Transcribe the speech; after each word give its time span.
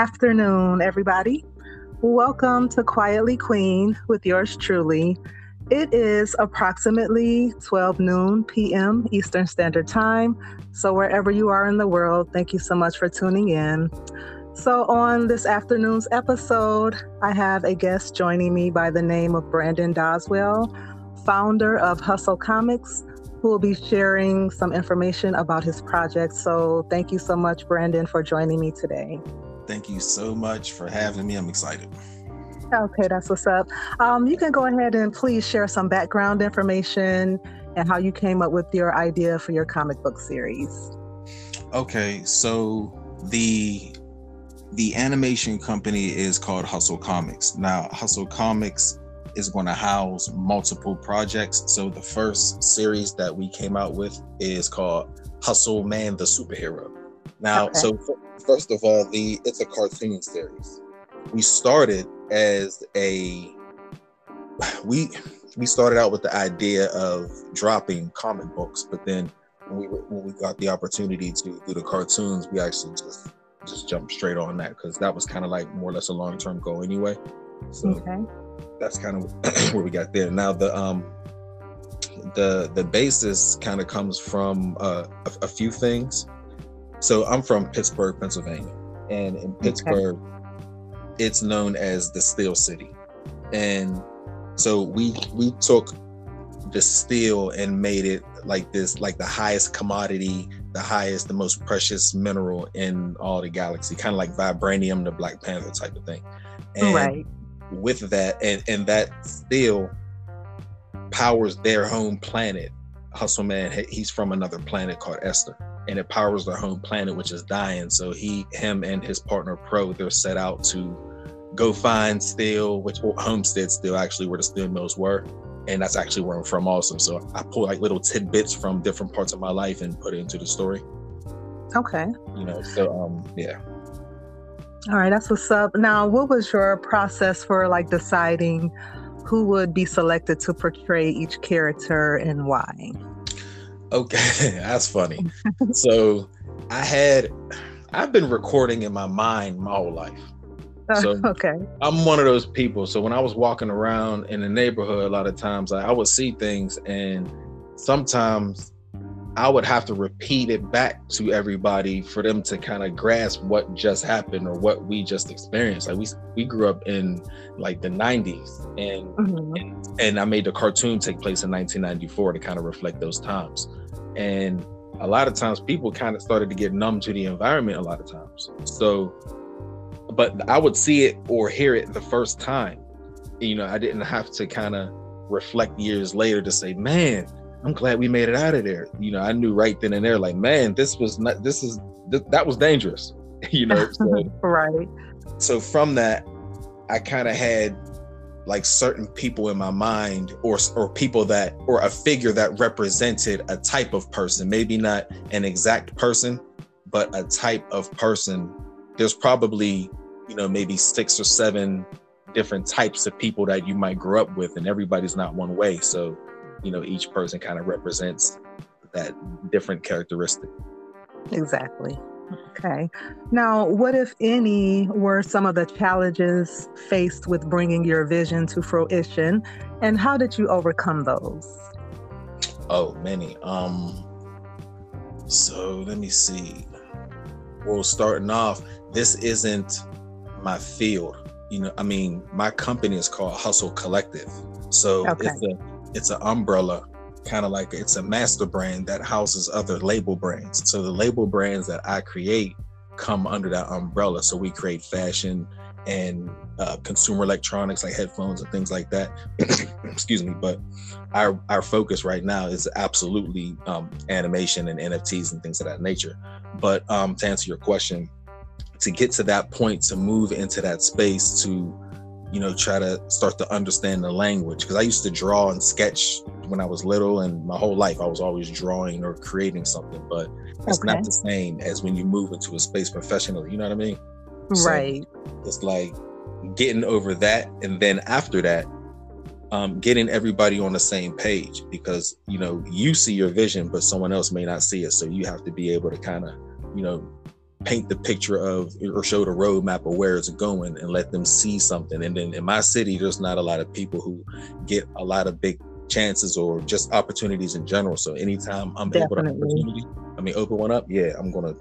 afternoon, 0.00 0.80
everybody. 0.80 1.44
Welcome 2.00 2.70
to 2.70 2.82
Quietly 2.82 3.36
Queen 3.36 3.98
with 4.08 4.24
yours 4.24 4.56
truly. 4.56 5.18
It 5.70 5.92
is 5.92 6.34
approximately 6.38 7.52
12 7.62 8.00
noon 8.00 8.44
p.m. 8.44 9.06
Eastern 9.10 9.46
Standard 9.46 9.86
Time. 9.86 10.38
So, 10.72 10.94
wherever 10.94 11.30
you 11.30 11.50
are 11.50 11.66
in 11.66 11.76
the 11.76 11.86
world, 11.86 12.32
thank 12.32 12.54
you 12.54 12.58
so 12.58 12.74
much 12.74 12.96
for 12.96 13.10
tuning 13.10 13.50
in. 13.50 13.90
So, 14.54 14.86
on 14.86 15.28
this 15.28 15.44
afternoon's 15.44 16.08
episode, 16.10 16.96
I 17.20 17.34
have 17.34 17.64
a 17.64 17.74
guest 17.74 18.16
joining 18.16 18.54
me 18.54 18.70
by 18.70 18.90
the 18.90 19.02
name 19.02 19.34
of 19.34 19.50
Brandon 19.50 19.92
Doswell, 19.92 20.74
founder 21.26 21.76
of 21.76 22.00
Hustle 22.00 22.38
Comics, 22.38 23.04
who 23.42 23.50
will 23.50 23.58
be 23.58 23.74
sharing 23.74 24.50
some 24.50 24.72
information 24.72 25.34
about 25.34 25.62
his 25.62 25.82
project. 25.82 26.32
So, 26.32 26.86
thank 26.88 27.12
you 27.12 27.18
so 27.18 27.36
much, 27.36 27.68
Brandon, 27.68 28.06
for 28.06 28.22
joining 28.22 28.60
me 28.60 28.70
today. 28.70 29.20
Thank 29.70 29.88
you 29.88 30.00
so 30.00 30.34
much 30.34 30.72
for 30.72 30.90
having 30.90 31.28
me. 31.28 31.36
I'm 31.36 31.48
excited. 31.48 31.88
Okay, 32.74 33.06
that's 33.08 33.30
what's 33.30 33.46
up. 33.46 33.68
Um, 34.00 34.26
you 34.26 34.36
can 34.36 34.50
go 34.50 34.66
ahead 34.66 34.96
and 34.96 35.12
please 35.12 35.46
share 35.46 35.68
some 35.68 35.88
background 35.88 36.42
information 36.42 37.38
and 37.76 37.86
how 37.86 37.96
you 37.96 38.10
came 38.10 38.42
up 38.42 38.50
with 38.50 38.66
your 38.72 38.96
idea 38.96 39.38
for 39.38 39.52
your 39.52 39.64
comic 39.64 40.02
book 40.02 40.18
series. 40.18 40.90
Okay, 41.72 42.20
so 42.24 42.92
the 43.26 43.94
the 44.72 44.96
animation 44.96 45.56
company 45.56 46.06
is 46.16 46.36
called 46.36 46.64
Hustle 46.64 46.98
Comics. 46.98 47.56
Now, 47.56 47.88
Hustle 47.92 48.26
Comics 48.26 48.98
is 49.36 49.50
going 49.50 49.66
to 49.66 49.74
house 49.74 50.32
multiple 50.34 50.96
projects. 50.96 51.62
So 51.68 51.88
the 51.88 52.02
first 52.02 52.64
series 52.64 53.14
that 53.14 53.36
we 53.36 53.48
came 53.50 53.76
out 53.76 53.94
with 53.94 54.20
is 54.40 54.68
called 54.68 55.20
Hustle 55.40 55.84
Man 55.84 56.16
the 56.16 56.24
Superhero. 56.24 56.99
Now, 57.40 57.66
okay. 57.66 57.78
so 57.78 57.98
first 58.46 58.70
of 58.70 58.80
all, 58.82 59.04
the 59.04 59.40
it's 59.44 59.60
a 59.60 59.66
cartoon 59.66 60.20
series. 60.22 60.80
We 61.32 61.42
started 61.42 62.06
as 62.30 62.84
a 62.96 63.50
we 64.84 65.10
we 65.56 65.66
started 65.66 65.98
out 65.98 66.12
with 66.12 66.22
the 66.22 66.34
idea 66.34 66.86
of 66.90 67.30
dropping 67.54 68.10
comic 68.10 68.54
books, 68.54 68.86
but 68.90 69.04
then 69.04 69.30
when 69.68 69.80
we 69.80 69.86
when 69.86 70.24
we 70.24 70.32
got 70.32 70.58
the 70.58 70.68
opportunity 70.68 71.32
to 71.32 71.62
do 71.66 71.74
the 71.74 71.82
cartoons, 71.82 72.48
we 72.52 72.60
actually 72.60 72.92
just 72.92 73.28
just 73.66 73.88
jumped 73.88 74.12
straight 74.12 74.36
on 74.36 74.56
that 74.58 74.70
because 74.70 74.96
that 74.98 75.14
was 75.14 75.26
kind 75.26 75.44
of 75.44 75.50
like 75.50 75.72
more 75.74 75.90
or 75.90 75.92
less 75.92 76.08
a 76.08 76.12
long 76.12 76.38
term 76.38 76.60
goal 76.60 76.82
anyway. 76.82 77.16
So 77.70 77.88
okay. 77.88 78.18
that's 78.78 78.98
kind 78.98 79.22
of 79.22 79.32
where 79.74 79.82
we 79.82 79.90
got 79.90 80.12
there. 80.12 80.30
Now 80.30 80.52
the 80.52 80.74
um 80.76 81.04
the 82.34 82.70
the 82.74 82.84
basis 82.84 83.56
kind 83.56 83.80
of 83.80 83.86
comes 83.86 84.18
from 84.18 84.76
uh, 84.80 85.04
a, 85.26 85.44
a, 85.44 85.48
few 85.48 85.70
things. 85.70 86.26
So 87.00 87.26
I'm 87.26 87.42
from 87.42 87.70
Pittsburgh, 87.70 88.18
Pennsylvania, 88.20 88.72
and 89.10 89.36
in 89.36 89.54
Pittsburgh, 89.54 90.16
okay 90.16 90.30
it's 91.20 91.42
known 91.42 91.76
as 91.76 92.10
the 92.10 92.20
steel 92.20 92.54
city. 92.54 92.90
And 93.52 94.02
so 94.56 94.82
we 94.82 95.14
we 95.32 95.52
took 95.60 95.94
the 96.72 96.80
steel 96.80 97.50
and 97.50 97.80
made 97.80 98.04
it 98.04 98.24
like 98.44 98.72
this 98.72 99.00
like 99.00 99.18
the 99.18 99.26
highest 99.26 99.74
commodity 99.74 100.48
the 100.72 100.80
highest 100.80 101.28
the 101.28 101.34
most 101.34 101.64
precious 101.66 102.14
mineral 102.14 102.68
in 102.74 103.16
all 103.16 103.40
the 103.40 103.48
galaxy 103.48 103.94
kind 103.94 104.14
of 104.14 104.18
like 104.18 104.30
vibranium 104.30 105.04
the 105.04 105.10
black 105.10 105.42
panther 105.42 105.70
type 105.70 105.94
of 105.96 106.04
thing. 106.04 106.22
And 106.76 106.94
right. 106.94 107.26
with 107.72 108.00
that 108.10 108.42
and 108.42 108.62
and 108.66 108.86
that 108.86 109.26
steel 109.26 109.90
powers 111.10 111.56
their 111.56 111.86
home 111.86 112.16
planet. 112.16 112.72
Hustle 113.12 113.44
man 113.44 113.84
he's 113.90 114.08
from 114.10 114.32
another 114.32 114.58
planet 114.60 115.00
called 115.00 115.18
esther 115.22 115.56
and 115.90 115.98
it 115.98 116.08
powers 116.08 116.46
their 116.46 116.56
home 116.56 116.80
planet 116.80 117.14
which 117.14 117.32
is 117.32 117.42
dying 117.42 117.90
so 117.90 118.12
he 118.12 118.46
him 118.52 118.82
and 118.84 119.04
his 119.04 119.18
partner 119.18 119.56
pro 119.56 119.92
they're 119.92 120.08
set 120.08 120.38
out 120.38 120.64
to 120.64 120.96
go 121.54 121.72
find 121.72 122.22
steel, 122.22 122.82
which 122.82 122.98
Homestead 122.98 123.70
steel 123.70 123.96
actually 123.96 124.26
where 124.26 124.38
the 124.38 124.42
steel 124.42 124.68
mills 124.68 124.96
were. 124.96 125.24
And 125.68 125.82
that's 125.82 125.96
actually 125.96 126.22
where 126.22 126.38
I'm 126.38 126.44
from 126.44 126.66
also. 126.66 126.96
So 126.98 127.28
I 127.34 127.42
pull 127.42 127.64
like 127.64 127.80
little 127.80 128.00
tidbits 128.00 128.54
from 128.54 128.82
different 128.82 129.12
parts 129.12 129.32
of 129.32 129.40
my 129.40 129.50
life 129.50 129.82
and 129.82 129.98
put 130.00 130.14
it 130.14 130.18
into 130.18 130.38
the 130.38 130.46
story. 130.46 130.82
Okay. 131.76 132.06
You 132.36 132.44
know, 132.44 132.62
so 132.62 133.02
um 133.02 133.32
yeah. 133.36 133.60
All 134.88 134.96
right, 134.96 135.10
that's 135.10 135.28
what's 135.28 135.50
up. 135.50 135.76
Now, 135.76 136.06
what 136.06 136.30
was 136.30 136.50
your 136.54 136.78
process 136.78 137.44
for 137.44 137.68
like 137.68 137.90
deciding 137.90 138.72
who 139.26 139.44
would 139.44 139.74
be 139.74 139.84
selected 139.84 140.40
to 140.40 140.54
portray 140.54 141.10
each 141.10 141.42
character 141.42 142.16
and 142.16 142.46
why? 142.46 142.92
Okay, 143.92 144.50
that's 144.62 144.88
funny. 144.88 145.26
so 145.72 146.28
I 146.70 146.84
had 146.84 147.30
I've 147.92 148.12
been 148.12 148.30
recording 148.30 148.82
in 148.82 148.92
my 148.92 149.06
mind 149.06 149.58
my 149.58 149.74
whole 149.74 149.92
life. 149.92 150.20
Uh, 150.88 150.94
so 151.00 151.20
okay. 151.26 151.54
I'm 151.80 152.04
one 152.04 152.18
of 152.18 152.24
those 152.24 152.46
people. 152.46 152.86
So 152.86 153.00
when 153.00 153.12
I 153.12 153.20
was 153.20 153.34
walking 153.34 153.70
around 153.70 154.26
in 154.26 154.40
the 154.40 154.48
neighborhood, 154.48 155.04
a 155.04 155.08
lot 155.08 155.26
of 155.26 155.36
times 155.36 155.72
I, 155.72 155.88
I 155.88 155.92
would 155.92 156.08
see 156.08 156.32
things 156.32 156.78
and 156.86 157.30
sometimes 157.76 158.72
I 159.40 159.48
would 159.48 159.64
have 159.64 159.86
to 159.86 159.94
repeat 159.94 160.50
it 160.50 160.70
back 160.70 161.08
to 161.10 161.32
everybody 161.32 162.02
for 162.02 162.22
them 162.22 162.42
to 162.42 162.58
kind 162.58 162.84
of 162.84 162.94
grasp 162.94 163.42
what 163.42 163.74
just 163.74 164.04
happened 164.04 164.46
or 164.46 164.52
what 164.52 164.84
we 164.84 165.02
just 165.02 165.30
experienced. 165.30 165.88
Like 165.88 165.96
we 165.96 166.06
we 166.36 166.44
grew 166.44 166.68
up 166.68 166.86
in 166.86 167.22
like 167.56 167.80
the 167.80 167.88
90s 167.88 168.66
and 168.78 169.08
mm-hmm. 169.16 169.56
and, 169.56 170.00
and 170.00 170.20
I 170.20 170.26
made 170.26 170.44
the 170.44 170.52
cartoon 170.52 170.98
take 170.98 171.20
place 171.20 171.42
in 171.42 171.50
1994 171.50 172.34
to 172.34 172.38
kind 172.38 172.58
of 172.58 172.66
reflect 172.66 173.00
those 173.00 173.18
times. 173.18 173.66
And 174.14 174.62
a 175.00 175.06
lot 175.06 175.26
of 175.26 175.32
times 175.32 175.58
people 175.58 175.90
kind 175.90 176.14
of 176.14 176.20
started 176.20 176.50
to 176.50 176.54
get 176.54 176.74
numb 176.74 177.00
to 177.00 177.12
the 177.14 177.24
environment 177.24 177.78
a 177.78 177.82
lot 177.82 177.98
of 177.98 178.10
times. 178.12 178.50
So 178.64 179.14
but 180.12 180.50
I 180.50 180.58
would 180.58 180.76
see 180.76 181.06
it 181.06 181.16
or 181.28 181.48
hear 181.48 181.74
it 181.74 181.94
the 181.94 182.00
first 182.02 182.40
time. 182.40 182.78
You 183.40 183.54
know, 183.54 183.64
I 183.64 183.78
didn't 183.78 184.02
have 184.02 184.30
to 184.32 184.46
kind 184.46 184.74
of 184.74 184.90
reflect 185.30 185.78
years 185.80 186.14
later 186.14 186.42
to 186.42 186.50
say, 186.50 186.74
man, 186.74 187.26
I'm 187.64 187.72
glad 187.72 187.98
we 187.98 188.08
made 188.08 188.28
it 188.28 188.34
out 188.34 188.54
of 188.54 188.64
there. 188.64 188.88
You 188.98 189.12
know, 189.12 189.20
I 189.20 189.32
knew 189.32 189.52
right 189.52 189.78
then 189.80 189.92
and 189.92 190.04
there, 190.04 190.18
like, 190.18 190.36
man, 190.36 190.74
this 190.74 190.96
was 190.98 191.18
not, 191.18 191.42
this 191.42 191.62
is, 191.62 191.78
th- 192.10 192.24
that 192.30 192.46
was 192.46 192.56
dangerous, 192.56 193.12
you 193.50 193.66
know? 193.66 193.90
So, 193.92 194.04
right. 194.42 194.88
So 195.38 195.60
from 195.60 195.94
that, 195.96 196.26
I 196.88 196.98
kind 196.98 197.28
of 197.28 197.36
had 197.36 197.76
like 198.46 198.64
certain 198.64 199.06
people 199.06 199.50
in 199.50 199.56
my 199.56 199.70
mind 199.70 200.32
or 200.42 200.58
or 200.74 200.88
people 200.88 201.24
that 201.26 201.54
or 201.66 201.80
a 201.82 201.90
figure 201.90 202.32
that 202.32 202.58
represented 202.58 203.42
a 203.48 203.56
type 203.56 203.92
of 203.92 204.10
person 204.10 204.48
maybe 204.48 204.76
not 204.76 205.06
an 205.30 205.44
exact 205.44 205.94
person 205.96 206.40
but 206.90 207.14
a 207.14 207.22
type 207.24 207.64
of 207.70 207.90
person 207.92 208.52
there's 208.96 209.14
probably 209.14 209.90
you 210.28 210.34
know 210.34 210.48
maybe 210.48 210.76
six 210.76 211.20
or 211.20 211.24
seven 211.24 211.84
different 212.34 212.66
types 212.66 213.06
of 213.06 213.16
people 213.18 213.44
that 213.44 213.68
you 213.68 213.74
might 213.74 213.98
grow 213.98 214.22
up 214.22 214.36
with 214.36 214.56
and 214.56 214.66
everybody's 214.66 215.16
not 215.16 215.34
one 215.34 215.54
way 215.54 215.76
so 215.78 216.16
you 216.62 216.70
know 216.70 216.82
each 216.84 217.10
person 217.10 217.38
kind 217.38 217.58
of 217.58 217.66
represents 217.66 218.38
that 218.92 219.14
different 219.50 219.82
characteristic 219.82 220.48
exactly 221.32 221.98
okay 222.50 222.88
now 223.32 223.64
what 223.64 223.94
if 223.94 224.14
any 224.20 224.88
were 224.88 225.22
some 225.22 225.46
of 225.46 225.54
the 225.54 225.66
challenges 225.66 226.68
faced 226.88 227.26
with 227.26 227.48
bringing 227.48 227.84
your 227.84 228.04
vision 228.04 228.46
to 228.46 228.62
fruition 228.62 229.42
and 229.82 229.98
how 229.98 230.16
did 230.16 230.36
you 230.38 230.48
overcome 230.48 231.02
those 231.04 231.58
oh 232.68 232.94
many 233.02 233.36
um 233.38 234.06
so 235.26 235.80
let 235.86 235.98
me 235.98 236.08
see 236.08 236.64
well 237.66 237.82
starting 237.82 238.30
off 238.30 238.62
this 238.92 239.16
isn't 239.16 239.80
my 240.42 240.58
field. 240.58 241.16
You 241.50 241.60
know, 241.60 241.72
I 241.78 241.82
mean, 241.82 242.22
my 242.32 242.50
company 242.50 242.96
is 242.96 243.08
called 243.08 243.34
Hustle 243.34 243.70
Collective. 243.70 244.30
So 244.70 245.08
okay. 245.08 245.28
it's 245.28 245.42
a 245.42 245.58
it's 245.94 246.10
an 246.10 246.18
umbrella, 246.22 246.86
kind 247.24 247.44
of 247.44 247.52
like 247.52 247.72
it's 247.72 247.96
a 247.96 248.02
master 248.02 248.46
brand 248.46 248.86
that 248.86 249.02
houses 249.02 249.50
other 249.52 249.78
label 249.78 250.16
brands. 250.16 250.68
So 250.70 250.82
the 250.82 250.90
label 250.90 251.26
brands 251.26 251.66
that 251.66 251.80
I 251.84 252.00
create 252.00 252.56
come 252.96 253.26
under 253.26 253.48
that 253.50 253.68
umbrella. 253.70 254.22
So 254.22 254.36
we 254.36 254.50
create 254.50 254.82
fashion 254.82 255.46
and 255.86 256.30
uh, 256.58 256.76
consumer 256.78 257.24
electronics 257.24 257.82
like 257.82 257.94
headphones 257.94 258.42
and 258.42 258.50
things 258.52 258.70
like 258.70 258.90
that. 258.90 259.10
Excuse 259.84 260.22
me, 260.22 260.34
but 260.40 260.60
our 261.12 261.40
our 261.48 261.62
focus 261.62 262.04
right 262.04 262.22
now 262.22 262.46
is 262.46 262.68
absolutely 262.76 263.56
um, 263.66 263.90
animation 264.08 264.68
and 264.68 264.78
NFTs 264.78 265.32
and 265.32 265.42
things 265.42 265.60
of 265.60 265.66
that 265.66 265.80
nature. 265.80 266.18
But 266.60 266.88
um, 266.90 267.14
to 267.16 267.26
answer 267.26 267.48
your 267.48 267.56
question, 267.56 268.10
to 268.80 268.90
get 268.90 269.10
to 269.12 269.22
that 269.24 269.50
point 269.50 269.82
to 269.82 269.96
move 269.96 270.32
into 270.32 270.60
that 270.60 270.82
space 270.82 271.42
to 271.42 271.89
you 272.32 272.40
know 272.40 272.54
try 272.54 272.78
to 272.78 273.00
start 273.08 273.38
to 273.38 273.52
understand 273.52 274.04
the 274.04 274.12
language. 274.12 274.60
Because 274.60 274.76
i 274.76 274.82
used 274.82 275.02
to 275.04 275.10
draw 275.10 275.50
and 275.50 275.62
sketch 275.62 276.20
when 276.46 276.60
i 276.60 276.64
was 276.64 276.84
little 276.84 277.20
and 277.20 277.44
my 277.46 277.56
whole 277.56 277.76
life 277.76 278.00
i 278.00 278.06
was 278.06 278.20
always 278.20 278.50
drawing 278.50 279.04
or 279.04 279.14
creating 279.14 279.64
something 279.64 280.02
but 280.08 280.28
it's 280.66 280.78
okay. 280.78 280.94
not 280.94 281.04
the 281.04 281.12
same 281.12 281.60
as 281.60 281.82
when 281.82 281.96
you 281.96 282.04
move 282.04 282.32
into 282.32 282.54
a 282.54 282.58
space 282.58 282.90
professionally 282.90 283.50
you 283.50 283.56
know 283.56 283.64
what 283.64 283.72
i 283.72 283.76
mean? 283.76 283.98
Right. 284.64 285.04
so 285.24 285.42
it's 285.44 285.62
like 285.62 285.94
getting 286.56 286.84
over 286.84 287.14
that 287.14 287.48
and 287.62 287.78
then 287.80 288.00
after 288.06 288.42
that 288.42 288.66
um, 289.52 289.80
getting 289.80 290.08
everybody 290.08 290.60
on 290.60 290.72
the 290.72 290.80
same 290.80 291.12
page 291.12 291.62
because 291.70 292.16
you 292.28 292.38
know 292.38 292.62
you 292.70 292.94
see 292.94 293.14
your 293.14 293.30
vision 293.30 293.68
but 293.68 293.82
someone 293.82 294.12
else 294.12 294.30
may 294.30 294.44
not 294.44 294.62
see 294.62 294.84
it 294.84 294.92
so 294.92 295.06
you 295.06 295.26
have 295.26 295.44
to 295.44 295.50
be 295.50 295.72
able 295.72 295.90
to 295.90 295.98
kind 295.98 296.24
of 296.24 296.34
you 296.76 296.82
know 296.82 297.08
paint 297.64 297.88
the 297.88 297.96
picture 297.96 298.36
of 298.36 298.74
or 298.94 299.04
show 299.04 299.24
the 299.24 299.30
roadmap 299.30 299.84
of 299.86 299.96
where 299.96 300.16
it's 300.16 300.30
going 300.30 300.78
and 300.78 300.90
let 300.90 301.12
them 301.12 301.24
see 301.24 301.58
something. 301.58 302.02
And 302.02 302.16
then 302.16 302.32
in 302.32 302.44
my 302.44 302.60
city, 302.60 302.96
there's 302.96 303.20
not 303.20 303.36
a 303.36 303.42
lot 303.42 303.60
of 303.60 303.72
people 303.72 304.00
who 304.00 304.24
get 304.66 304.88
a 304.96 305.04
lot 305.04 305.26
of 305.26 305.40
big 305.40 305.60
chances 305.88 306.36
or 306.36 306.60
just 306.62 306.92
opportunities 306.92 307.54
in 307.56 307.66
general. 307.66 307.96
So 307.96 308.14
anytime 308.14 308.72
I'm 308.76 308.90
Definitely. 308.90 309.30
able 309.30 309.38
to 309.38 309.44
opportunity, 309.44 309.86
I 310.16 310.20
mean 310.22 310.34
open 310.36 310.56
one 310.56 310.70
up, 310.70 310.86
yeah, 310.88 311.12
I'm 311.18 311.30
gonna 311.30 311.54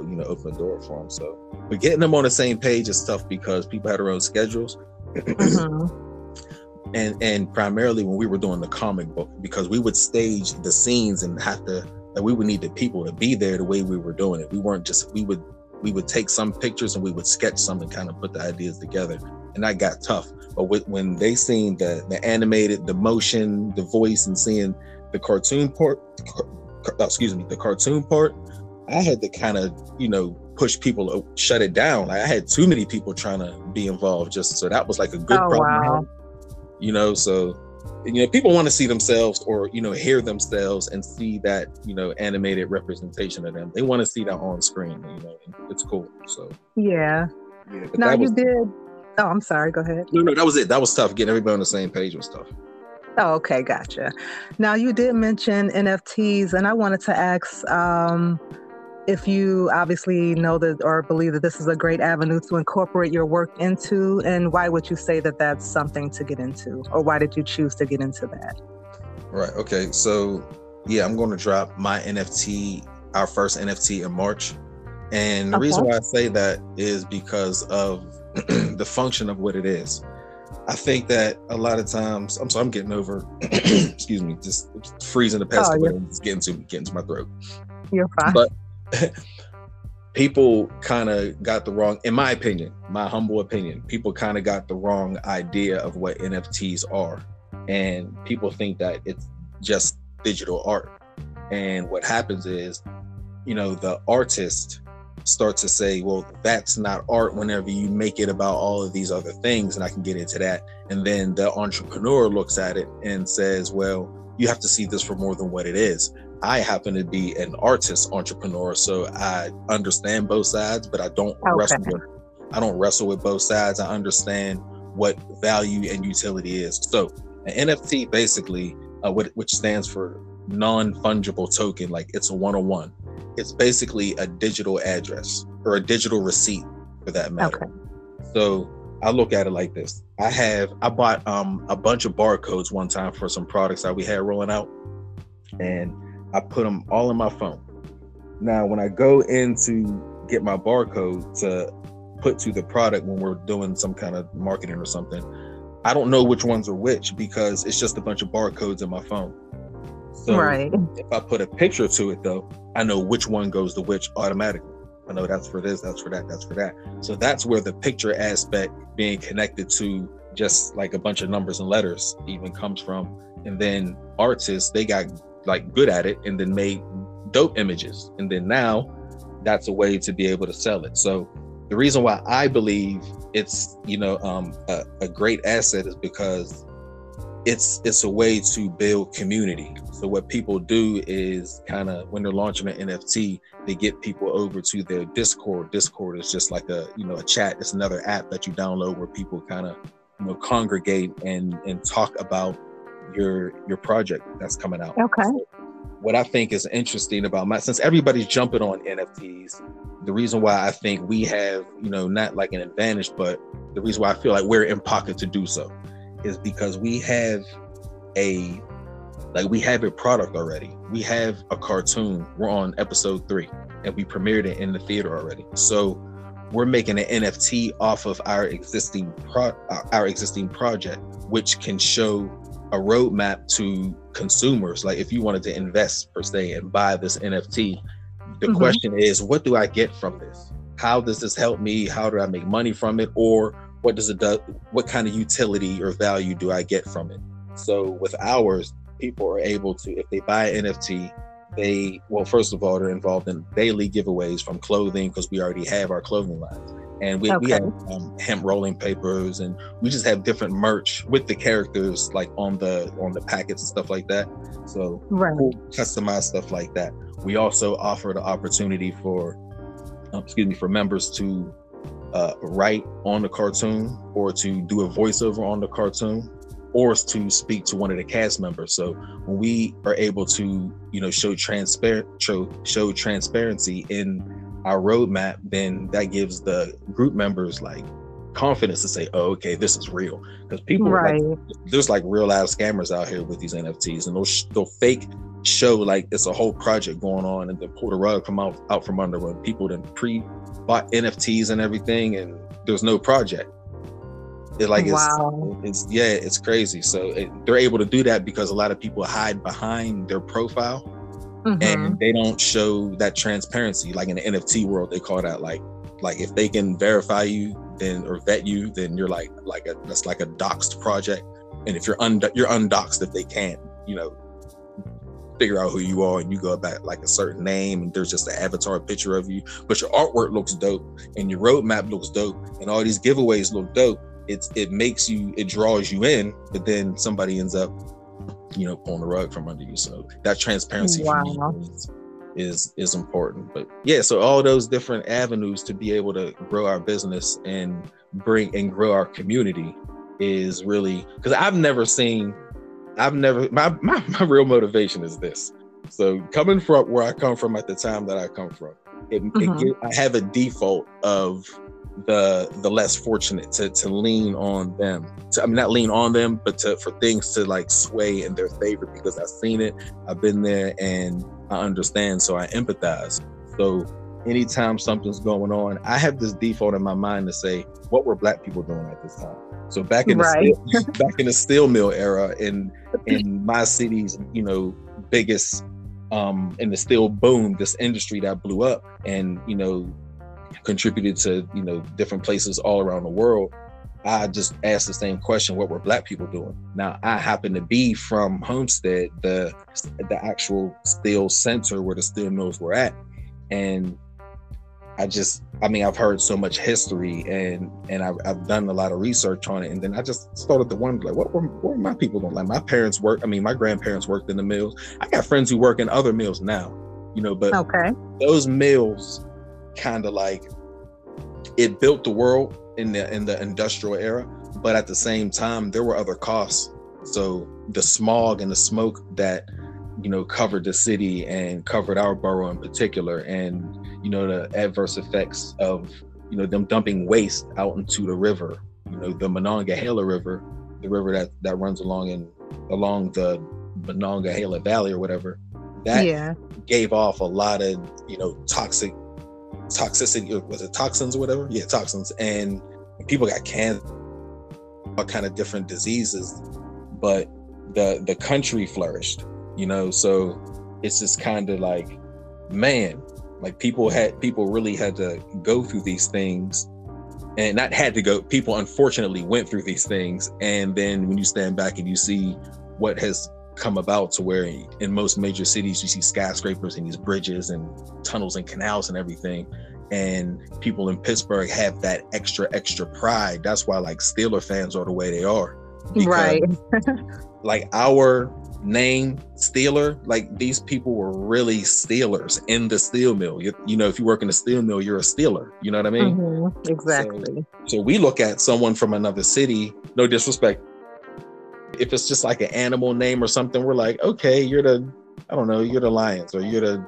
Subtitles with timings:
[0.00, 1.10] you know open the door for them.
[1.10, 1.36] So
[1.68, 4.78] but getting them on the same page is tough because people have their own schedules.
[5.14, 6.94] Mm-hmm.
[6.94, 10.72] and and primarily when we were doing the comic book because we would stage the
[10.72, 13.82] scenes and have to like we would need the people to be there the way
[13.82, 14.50] we were doing it.
[14.50, 15.42] We weren't just we would
[15.82, 18.40] we would take some pictures and we would sketch some and kind of put the
[18.40, 19.18] ideas together.
[19.54, 20.28] And that got tough.
[20.54, 24.74] But with, when they seen the the animated, the motion, the voice, and seeing
[25.12, 26.00] the cartoon part,
[26.38, 28.34] uh, excuse me, the cartoon part,
[28.88, 32.08] I had to kind of you know push people to shut it down.
[32.08, 34.32] Like I had too many people trying to be involved.
[34.32, 35.60] Just so that was like a good oh, problem.
[35.60, 36.06] Wow.
[36.80, 37.54] You know, so
[38.04, 41.68] you know people want to see themselves or you know hear themselves and see that
[41.84, 43.72] you know animated representation of them.
[43.74, 45.38] They want to see that on screen you know
[45.70, 46.50] it's cool so.
[46.76, 47.26] Yeah,
[47.72, 48.68] yeah now you was, did.
[49.18, 50.06] Oh i'm sorry go ahead.
[50.12, 50.68] No no that was it.
[50.68, 52.46] That was tough getting everybody on the same page with stuff
[53.18, 54.10] oh okay gotcha.
[54.58, 58.40] Now you did mention nfts and i wanted to ask um
[59.06, 63.12] if you obviously know that or believe that this is a great avenue to incorporate
[63.12, 67.02] your work into, and why would you say that that's something to get into, or
[67.02, 68.60] why did you choose to get into that?
[69.30, 69.50] Right.
[69.50, 69.90] Okay.
[69.92, 70.46] So,
[70.86, 74.54] yeah, I'm going to drop my NFT, our first NFT in March.
[75.10, 75.62] And the okay.
[75.62, 78.04] reason why I say that is because of
[78.34, 80.04] the function of what it is.
[80.68, 84.70] I think that a lot of times, I'm sorry, I'm getting over, excuse me, just
[85.02, 85.98] freezing the past, oh, yeah.
[86.06, 87.28] it's getting to getting to my throat.
[87.90, 88.32] You're fine.
[88.32, 88.52] But
[90.14, 94.44] people kind of got the wrong, in my opinion, my humble opinion, people kind of
[94.44, 97.24] got the wrong idea of what NFTs are.
[97.68, 99.28] And people think that it's
[99.60, 100.90] just digital art.
[101.50, 102.82] And what happens is,
[103.44, 104.80] you know, the artist
[105.24, 109.12] starts to say, well, that's not art whenever you make it about all of these
[109.12, 109.76] other things.
[109.76, 110.64] And I can get into that.
[110.90, 115.02] And then the entrepreneur looks at it and says, well, you have to see this
[115.02, 116.12] for more than what it is.
[116.42, 121.36] I happen to be an artist entrepreneur, so I understand both sides, but I don't
[121.38, 121.50] okay.
[121.54, 122.02] wrestle with
[122.52, 123.80] I don't wrestle with both sides.
[123.80, 124.60] I understand
[124.94, 126.76] what value and utility is.
[126.76, 127.10] So
[127.46, 132.92] an NFT basically, uh, what, which stands for non-fungible token, like it's a one-on-one.
[133.38, 136.64] It's basically a digital address or a digital receipt
[137.04, 137.64] for that matter.
[137.64, 137.72] Okay.
[138.34, 138.68] So
[139.02, 140.02] I look at it like this.
[140.18, 143.94] I have I bought um a bunch of barcodes one time for some products that
[143.94, 144.68] we had rolling out.
[145.58, 145.94] And
[146.34, 147.60] I put them all in my phone.
[148.40, 151.72] Now, when I go in to get my barcode to
[152.20, 155.22] put to the product when we're doing some kind of marketing or something,
[155.84, 158.90] I don't know which ones are which because it's just a bunch of barcodes in
[158.90, 159.34] my phone.
[160.14, 160.72] So right.
[160.96, 164.08] if I put a picture to it though, I know which one goes to which
[164.16, 164.70] automatically.
[165.08, 166.74] I know that's for this, that's for that, that's for that.
[167.00, 171.60] So that's where the picture aspect being connected to just like a bunch of numbers
[171.60, 173.20] and letters even comes from.
[173.44, 175.06] And then artists, they got
[175.46, 176.82] like good at it and then made
[177.30, 178.10] dope images.
[178.18, 178.94] And then now
[179.42, 180.96] that's a way to be able to sell it.
[180.96, 181.28] So
[181.68, 183.00] the reason why i believe
[183.32, 186.66] it's you know um, a, a great asset is because
[187.44, 189.74] it's it's a way to build community.
[189.92, 194.30] So what people do is kind of when they're launching an nft they get people
[194.36, 195.70] over to their discord.
[195.72, 197.56] Discord is just like a you know a chat.
[197.58, 199.76] It's another app that you download where people kind of
[200.20, 202.56] you know congregate and and talk about
[203.14, 204.96] your your project that's coming out.
[204.98, 205.22] Okay.
[205.22, 205.46] So
[206.00, 209.62] what I think is interesting about my since everybody's jumping on NFTs,
[210.04, 213.40] the reason why I think we have, you know, not like an advantage, but
[213.74, 215.72] the reason why I feel like we're in pocket to do so
[216.24, 217.44] is because we have
[218.16, 218.60] a
[219.34, 220.70] like we have a product already.
[220.90, 222.26] We have a cartoon.
[222.36, 223.48] We're on episode three
[223.84, 225.46] and we premiered it in the theater already.
[225.54, 226.00] So
[226.50, 229.52] we're making an NFT off of our existing pro
[229.92, 232.26] our existing project, which can show
[232.72, 234.84] a roadmap to consumers.
[234.84, 237.80] Like if you wanted to invest per se and buy this NFT,
[238.40, 238.56] the mm-hmm.
[238.56, 240.52] question is, what do I get from this?
[240.76, 241.86] How does this help me?
[241.86, 243.10] How do I make money from it?
[243.14, 244.38] Or what does it do?
[244.70, 247.20] What kind of utility or value do I get from it?
[247.54, 251.12] So with ours, people are able to, if they buy an NFT,
[251.56, 255.66] they well, first of all, they're involved in daily giveaways from clothing because we already
[255.66, 257.44] have our clothing lines and we, okay.
[257.44, 262.14] we have um, hemp rolling papers and we just have different merch with the characters
[262.14, 264.28] like on the on the packets and stuff like that
[264.66, 265.36] so right.
[265.36, 266.92] cool customized stuff like that
[267.24, 269.36] we also offer the opportunity for
[270.12, 271.52] um, excuse me for members to
[272.14, 276.30] uh, write on the cartoon or to do a voiceover on the cartoon
[276.72, 278.92] or to speak to one of the cast members so
[279.24, 285.38] when we are able to you know show transparent show show transparency in our roadmap,
[285.42, 287.84] then that gives the group members like
[288.34, 291.20] confidence to say, "Oh, okay, this is real." Because people, right.
[291.20, 295.06] like, there's like real ass scammers out here with these NFTs, and they'll they'll fake
[295.44, 298.60] show like it's a whole project going on, and then pull the rug from out
[298.70, 300.22] out from under when people then pre
[300.66, 303.50] bought NFTs and everything, and there's no project.
[304.58, 305.60] It like it's, wow.
[305.64, 306.82] it's yeah, it's crazy.
[306.82, 310.20] So it, they're able to do that because a lot of people hide behind their
[310.20, 310.84] profile,
[311.44, 311.62] mm-hmm.
[311.62, 313.92] and they don't show that transparency.
[313.92, 315.62] Like in the NFT world, they call that like
[316.00, 319.74] like if they can verify you then or vet you, then you're like like a
[319.86, 321.22] that's like a doxed project.
[321.66, 324.16] And if you're un you're undoxed if they can't, you know,
[325.38, 328.10] figure out who you are and you go back like a certain name and there's
[328.10, 330.84] just an avatar picture of you, but your artwork looks dope
[331.16, 334.00] and your roadmap looks dope and all these giveaways look dope.
[334.28, 337.72] It's it makes you it draws you in, but then somebody ends up,
[338.56, 339.76] you know, pulling the rug from under you.
[339.76, 341.22] So that transparency wow.
[341.22, 341.90] me is,
[342.36, 343.52] is is important.
[343.54, 347.90] But yeah, so all those different avenues to be able to grow our business and
[348.12, 349.74] bring and grow our community
[350.18, 352.34] is really because I've never seen
[352.98, 355.52] I've never my, my my real motivation is this.
[355.88, 358.74] So coming from where I come from at the time that I come from,
[359.10, 359.68] it, mm-hmm.
[359.68, 361.46] it, I have a default of
[362.06, 365.06] the the less fortunate to to lean on them.
[365.32, 368.34] To, I mean, not lean on them, but to for things to like sway in
[368.34, 369.74] their favor because I've seen it,
[370.08, 373.20] I've been there, and I understand, so I empathize.
[373.58, 373.84] So
[374.26, 378.14] anytime something's going on, I have this default in my mind to say, what were
[378.14, 379.36] black people doing at this time?
[379.68, 380.54] So back in the right.
[380.54, 382.72] steel, back in the steel mill era, in
[383.06, 384.74] in my city's, you know,
[385.10, 385.64] biggest
[386.10, 389.92] um in the steel boom, this industry that blew up, and you know,
[390.64, 393.52] contributed to you know different places all around the world.
[394.04, 396.56] I just asked the same question: What were Black people doing?
[396.74, 399.54] Now, I happen to be from Homestead, the
[400.08, 402.94] the actual steel center where the steel mills were at,
[403.50, 403.96] and
[404.98, 408.72] I just, I mean, I've heard so much history and and I've, I've done a
[408.72, 411.40] lot of research on it, and then I just started to wonder, like, what were,
[411.40, 412.34] what were my people doing?
[412.34, 413.24] Like, my parents worked.
[413.24, 414.76] I mean, my grandparents worked in the mills.
[415.00, 416.76] I got friends who work in other mills now,
[417.14, 419.24] you know, but okay, those mills
[419.76, 420.44] kind of like
[421.56, 424.24] it built the world in the in the industrial era,
[424.56, 426.70] but at the same time there were other costs.
[427.04, 429.48] So the smog and the smoke that
[430.02, 433.64] you know covered the city and covered our borough in particular, and
[434.02, 435.90] you know the adverse effects of
[436.30, 438.60] you know them dumping waste out into the river.
[438.90, 440.42] You know the Monongahela River,
[440.80, 442.28] the river that that runs along in
[442.70, 443.38] along the
[443.86, 445.38] Monongahela Valley or whatever.
[445.84, 446.34] That yeah.
[446.66, 448.94] gave off a lot of you know toxic
[449.78, 451.46] toxicity uh, was it toxins or whatever?
[451.50, 452.10] Yeah toxins.
[452.18, 452.60] And
[453.06, 453.86] people got cancer
[454.98, 456.40] all kind of different diseases
[457.00, 457.26] but
[457.74, 459.24] the the country flourished
[459.56, 459.90] you know?
[459.90, 460.40] So
[460.82, 461.88] it's just kind of like
[462.50, 463.00] man
[463.40, 466.68] like people had people really had to go through these things
[467.38, 470.30] and not had to go people unfortunately went through these things.
[470.40, 472.32] And then when you stand back and you see
[472.78, 474.44] what has come about to where
[474.80, 477.68] in most major cities you see skyscrapers and these bridges and
[478.04, 479.46] tunnels and canals and everything.
[479.90, 483.42] And people in Pittsburgh have that extra extra pride.
[483.42, 485.58] That's why like Steeler fans are the way they are.
[485.92, 486.42] Because, right.
[487.42, 488.32] like our
[488.64, 493.42] name Steeler like these people were really Steelers in the steel mill.
[493.42, 495.50] You, you know if you work in a steel mill you're a Steeler.
[495.60, 496.16] You know what I mean?
[496.16, 496.72] Mm-hmm.
[496.72, 497.44] exactly.
[497.66, 500.62] so, so we look at someone from another city no disrespect
[501.78, 504.86] if it's just like an animal name or something, we're like, okay, you're the,
[505.30, 506.86] I don't know, you're the Lions or you're the,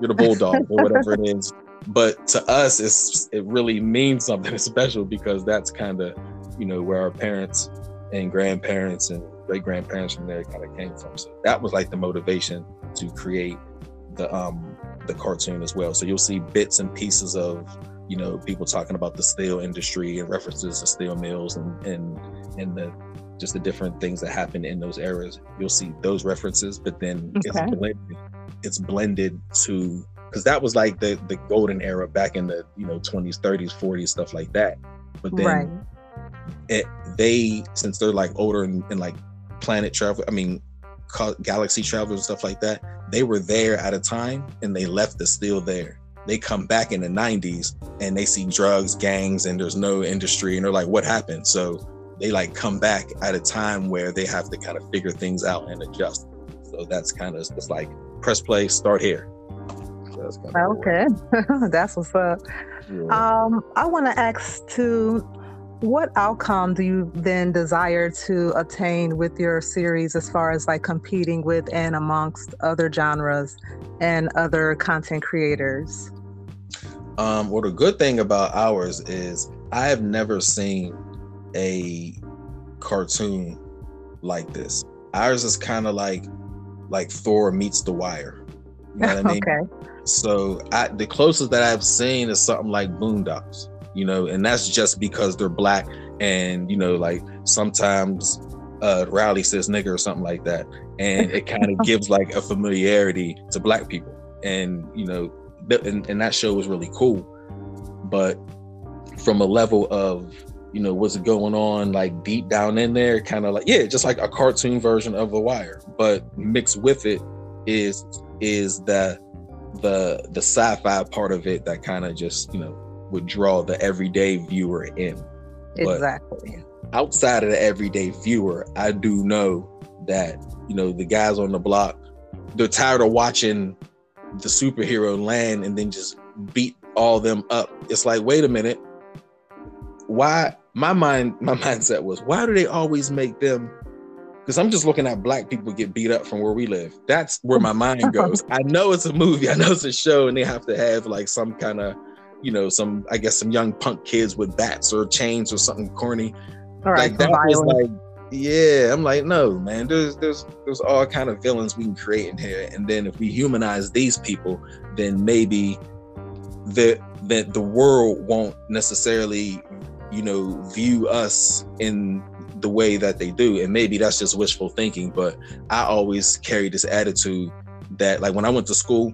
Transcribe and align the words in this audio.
you're 0.00 0.08
the 0.08 0.14
Bulldog 0.14 0.66
or 0.68 0.82
whatever 0.82 1.14
it 1.14 1.36
is. 1.36 1.52
But 1.88 2.26
to 2.28 2.44
us, 2.50 2.80
it's 2.80 3.28
it 3.32 3.44
really 3.44 3.80
means 3.80 4.26
something 4.26 4.56
special 4.58 5.04
because 5.04 5.44
that's 5.44 5.70
kind 5.70 6.00
of, 6.00 6.18
you 6.58 6.66
know, 6.66 6.82
where 6.82 7.00
our 7.00 7.10
parents 7.10 7.70
and 8.12 8.30
grandparents 8.30 9.10
and 9.10 9.22
great 9.46 9.62
grandparents 9.62 10.14
from 10.14 10.26
there 10.26 10.44
kind 10.44 10.64
of 10.64 10.76
came 10.76 10.96
from. 10.96 11.16
So 11.16 11.30
that 11.44 11.60
was 11.60 11.72
like 11.72 11.90
the 11.90 11.96
motivation 11.96 12.64
to 12.96 13.10
create 13.10 13.58
the 14.14 14.32
um 14.34 14.76
the 15.06 15.14
cartoon 15.14 15.62
as 15.62 15.74
well. 15.76 15.94
So 15.94 16.06
you'll 16.06 16.18
see 16.18 16.38
bits 16.38 16.80
and 16.80 16.92
pieces 16.94 17.36
of 17.36 17.66
you 18.08 18.16
know 18.16 18.38
people 18.38 18.66
talking 18.66 18.96
about 18.96 19.16
the 19.16 19.22
steel 19.22 19.60
industry 19.60 20.18
and 20.18 20.28
references 20.28 20.80
to 20.80 20.86
steel 20.86 21.16
mills 21.16 21.56
and 21.56 21.86
and 21.86 22.18
and 22.58 22.76
the 22.76 22.92
just 23.38 23.52
the 23.52 23.58
different 23.58 24.00
things 24.00 24.20
that 24.20 24.30
happen 24.30 24.64
in 24.64 24.80
those 24.80 24.98
eras. 24.98 25.40
You'll 25.58 25.68
see 25.68 25.92
those 26.00 26.24
references, 26.24 26.78
but 26.78 26.98
then 27.00 27.32
okay. 27.36 27.48
it's 27.48 27.76
blended. 27.76 28.16
It's 28.62 28.78
blended 28.78 29.40
to 29.64 30.06
because 30.28 30.44
that 30.44 30.60
was 30.60 30.74
like 30.74 31.00
the 31.00 31.18
the 31.28 31.36
golden 31.48 31.80
era 31.82 32.08
back 32.08 32.36
in 32.36 32.46
the 32.46 32.64
you 32.76 32.86
know 32.86 32.98
20s, 32.98 33.40
30s, 33.40 33.72
40s, 33.72 34.08
stuff 34.08 34.34
like 34.34 34.52
that. 34.52 34.78
But 35.22 35.36
then 35.36 35.46
right. 35.46 35.68
it 36.68 36.86
they 37.16 37.64
since 37.74 37.98
they're 37.98 38.12
like 38.12 38.32
older 38.36 38.64
and, 38.64 38.84
and 38.90 39.00
like 39.00 39.14
planet 39.60 39.92
travel, 39.92 40.24
I 40.28 40.30
mean 40.30 40.62
galaxy 41.42 41.82
travelers 41.82 42.18
and 42.18 42.24
stuff 42.24 42.44
like 42.44 42.60
that, 42.60 42.82
they 43.10 43.22
were 43.22 43.38
there 43.38 43.76
at 43.78 43.94
a 43.94 44.00
time 44.00 44.46
and 44.62 44.74
they 44.74 44.86
left 44.86 45.18
the 45.18 45.26
still 45.26 45.60
there. 45.60 45.98
They 46.26 46.38
come 46.38 46.66
back 46.66 46.90
in 46.90 47.00
the 47.00 47.08
90s 47.08 47.76
and 48.00 48.16
they 48.16 48.24
see 48.24 48.46
drugs, 48.46 48.96
gangs, 48.96 49.46
and 49.46 49.60
there's 49.60 49.76
no 49.76 50.02
industry, 50.02 50.56
and 50.56 50.64
they're 50.64 50.72
like, 50.72 50.88
what 50.88 51.04
happened? 51.04 51.46
So 51.46 51.88
they 52.20 52.30
like 52.30 52.54
come 52.54 52.78
back 52.78 53.06
at 53.22 53.34
a 53.34 53.40
time 53.40 53.88
where 53.88 54.12
they 54.12 54.26
have 54.26 54.50
to 54.50 54.56
kind 54.56 54.76
of 54.76 54.90
figure 54.90 55.10
things 55.10 55.44
out 55.44 55.70
and 55.70 55.82
adjust. 55.82 56.26
So 56.70 56.84
that's 56.84 57.12
kind 57.12 57.34
of 57.36 57.40
it's 57.40 57.70
like 57.70 57.90
press 58.20 58.40
play, 58.40 58.68
start 58.68 59.00
here. 59.02 59.28
So 60.12 60.22
that's 60.22 60.38
okay, 60.56 61.06
that's 61.70 61.96
what's 61.96 62.14
up. 62.14 62.40
Yeah. 62.90 63.44
Um, 63.44 63.62
I 63.76 63.86
want 63.86 64.06
to 64.06 64.18
ask 64.18 64.66
to 64.68 65.20
what 65.80 66.10
outcome 66.16 66.72
do 66.72 66.82
you 66.82 67.10
then 67.14 67.52
desire 67.52 68.10
to 68.10 68.52
attain 68.58 69.18
with 69.18 69.38
your 69.38 69.60
series 69.60 70.16
as 70.16 70.30
far 70.30 70.50
as 70.50 70.66
like 70.66 70.82
competing 70.82 71.42
with 71.42 71.68
and 71.72 71.94
amongst 71.94 72.54
other 72.60 72.90
genres 72.90 73.58
and 74.00 74.30
other 74.36 74.74
content 74.74 75.22
creators? 75.22 76.10
Um, 77.18 77.50
well, 77.50 77.62
the 77.62 77.70
good 77.70 77.98
thing 77.98 78.20
about 78.20 78.54
ours 78.54 79.00
is 79.00 79.50
I 79.72 79.86
have 79.88 80.02
never 80.02 80.40
seen 80.40 80.96
a 81.56 82.14
cartoon 82.78 83.58
like 84.22 84.52
this. 84.52 84.84
Ours 85.14 85.44
is 85.44 85.56
kind 85.56 85.86
of 85.86 85.94
like 85.94 86.24
like 86.88 87.10
Thor 87.10 87.50
meets 87.50 87.82
The 87.82 87.92
Wire. 87.92 88.44
You 88.94 89.00
know 89.00 89.16
what 89.16 89.26
I 89.26 89.32
mean? 89.32 89.42
okay. 89.42 89.72
So 90.04 90.60
I, 90.70 90.88
the 90.88 91.06
closest 91.06 91.50
that 91.50 91.62
I've 91.62 91.82
seen 91.82 92.30
is 92.30 92.40
something 92.40 92.70
like 92.70 92.90
Boondocks. 92.90 93.68
You 93.94 94.04
know, 94.04 94.26
and 94.26 94.44
that's 94.44 94.68
just 94.68 95.00
because 95.00 95.36
they're 95.36 95.48
black 95.48 95.86
and 96.20 96.70
you 96.70 96.76
know, 96.76 96.96
like 96.96 97.22
sometimes 97.44 98.40
uh 98.82 99.06
Riley 99.08 99.42
says 99.42 99.68
nigger 99.68 99.94
or 99.94 99.98
something 99.98 100.22
like 100.22 100.44
that, 100.44 100.66
and 100.98 101.30
it 101.30 101.46
kind 101.46 101.70
of 101.70 101.78
gives 101.84 102.10
like 102.10 102.34
a 102.34 102.42
familiarity 102.42 103.36
to 103.52 103.58
black 103.58 103.88
people. 103.88 104.14
And 104.44 104.86
you 104.94 105.06
know, 105.06 105.32
and, 105.70 106.08
and 106.10 106.20
that 106.20 106.34
show 106.34 106.52
was 106.52 106.68
really 106.68 106.90
cool. 106.92 107.22
But 108.04 108.38
from 109.18 109.40
a 109.40 109.46
level 109.46 109.88
of 109.90 110.30
you 110.76 110.82
know 110.82 110.94
what's 110.94 111.16
going 111.16 111.54
on 111.54 111.92
like 111.92 112.22
deep 112.22 112.48
down 112.48 112.76
in 112.76 112.92
there 112.92 113.20
kind 113.20 113.46
of 113.46 113.54
like 113.54 113.64
yeah 113.66 113.86
just 113.86 114.04
like 114.04 114.18
a 114.18 114.28
cartoon 114.28 114.78
version 114.78 115.14
of 115.14 115.30
the 115.30 115.40
wire. 115.40 115.80
But 115.96 116.36
mixed 116.36 116.76
with 116.76 117.06
it 117.06 117.20
is 117.66 118.04
is 118.40 118.80
the 118.80 119.18
the 119.82 120.26
the 120.30 120.42
sci-fi 120.42 121.04
part 121.04 121.32
of 121.32 121.46
it 121.46 121.64
that 121.64 121.82
kind 121.82 122.04
of 122.04 122.14
just 122.14 122.52
you 122.52 122.60
know 122.60 122.76
would 123.10 123.26
draw 123.26 123.62
the 123.62 123.80
everyday 123.80 124.36
viewer 124.36 124.84
in. 124.84 125.22
Exactly. 125.76 126.62
but 126.82 126.94
outside 126.94 127.42
of 127.42 127.50
the 127.50 127.62
everyday 127.62 128.08
viewer 128.08 128.66
i 128.76 128.90
do 128.90 129.22
know 129.24 129.68
that 130.06 130.38
you 130.68 130.74
know 130.74 130.90
the 130.90 131.04
guys 131.04 131.38
on 131.38 131.52
the 131.52 131.58
block 131.58 131.98
they're 132.54 132.66
tired 132.66 133.02
of 133.02 133.10
watching 133.10 133.76
the 134.40 134.48
superhero 134.48 135.22
land 135.22 135.64
and 135.64 135.76
then 135.76 135.90
just 135.90 136.18
beat 136.52 136.76
all 136.94 137.20
them 137.20 137.44
up. 137.50 137.70
It's 137.88 138.04
like 138.04 138.22
wait 138.22 138.44
a 138.44 138.48
minute. 138.48 138.80
Why 140.06 140.56
my 140.76 140.92
mind 140.92 141.34
my 141.40 141.54
mindset 141.54 142.02
was 142.02 142.20
why 142.22 142.44
do 142.44 142.52
they 142.52 142.66
always 142.66 143.10
make 143.10 143.40
them 143.40 143.70
because 144.40 144.58
I'm 144.58 144.70
just 144.70 144.84
looking 144.84 145.06
at 145.06 145.22
black 145.22 145.48
people 145.48 145.72
get 145.72 145.94
beat 145.94 146.10
up 146.12 146.24
from 146.24 146.40
where 146.40 146.52
we 146.52 146.66
live. 146.66 146.94
That's 147.08 147.40
where 147.42 147.58
my 147.58 147.72
mind 147.72 148.12
goes. 148.12 148.44
I 148.48 148.62
know 148.62 148.92
it's 148.92 149.06
a 149.06 149.12
movie, 149.12 149.48
I 149.48 149.54
know 149.54 149.72
it's 149.72 149.84
a 149.84 149.92
show, 149.92 150.28
and 150.28 150.36
they 150.36 150.44
have 150.44 150.64
to 150.66 150.76
have 150.76 151.06
like 151.06 151.26
some 151.26 151.54
kind 151.54 151.80
of, 151.80 151.96
you 152.42 152.52
know, 152.52 152.68
some 152.68 153.06
I 153.10 153.16
guess 153.16 153.36
some 153.36 153.50
young 153.50 153.72
punk 153.72 154.04
kids 154.04 154.36
with 154.36 154.56
bats 154.56 154.92
or 154.92 155.06
chains 155.06 155.52
or 155.52 155.56
something 155.56 155.88
corny. 155.94 156.32
All 156.84 156.92
right, 156.92 157.10
like 157.10 157.18
that 157.18 157.30
was 157.30 157.60
like, 157.62 157.90
yeah. 158.30 158.92
I'm 158.92 159.02
like, 159.02 159.24
no, 159.24 159.58
man. 159.58 159.88
There's 159.88 160.16
there's 160.18 160.44
there's 160.64 160.80
all 160.80 161.06
kind 161.06 161.28
of 161.28 161.42
villains 161.42 161.76
we 161.76 161.84
can 161.84 161.96
create 161.96 162.28
in 162.28 162.38
here, 162.38 162.68
and 162.70 162.86
then 162.86 163.06
if 163.08 163.18
we 163.18 163.32
humanize 163.32 163.90
these 163.90 164.18
people, 164.18 164.62
then 164.94 165.24
maybe 165.24 165.78
the 166.66 167.00
that 167.22 167.52
the 167.54 167.62
world 167.62 168.24
won't 168.28 168.54
necessarily 168.68 169.60
you 170.16 170.22
know, 170.22 170.62
view 170.70 171.08
us 171.08 171.66
in 171.78 172.22
the 172.60 172.68
way 172.68 172.96
that 172.96 173.18
they 173.18 173.30
do. 173.30 173.60
And 173.60 173.72
maybe 173.72 173.98
that's 173.98 174.18
just 174.18 174.36
wishful 174.36 174.70
thinking, 174.70 175.10
but 175.10 175.36
I 175.68 175.82
always 175.82 176.38
carry 176.38 176.70
this 176.70 176.86
attitude 176.86 177.52
that 177.98 178.22
like 178.22 178.34
when 178.34 178.46
I 178.46 178.50
went 178.50 178.66
to 178.68 178.74
school, 178.74 179.12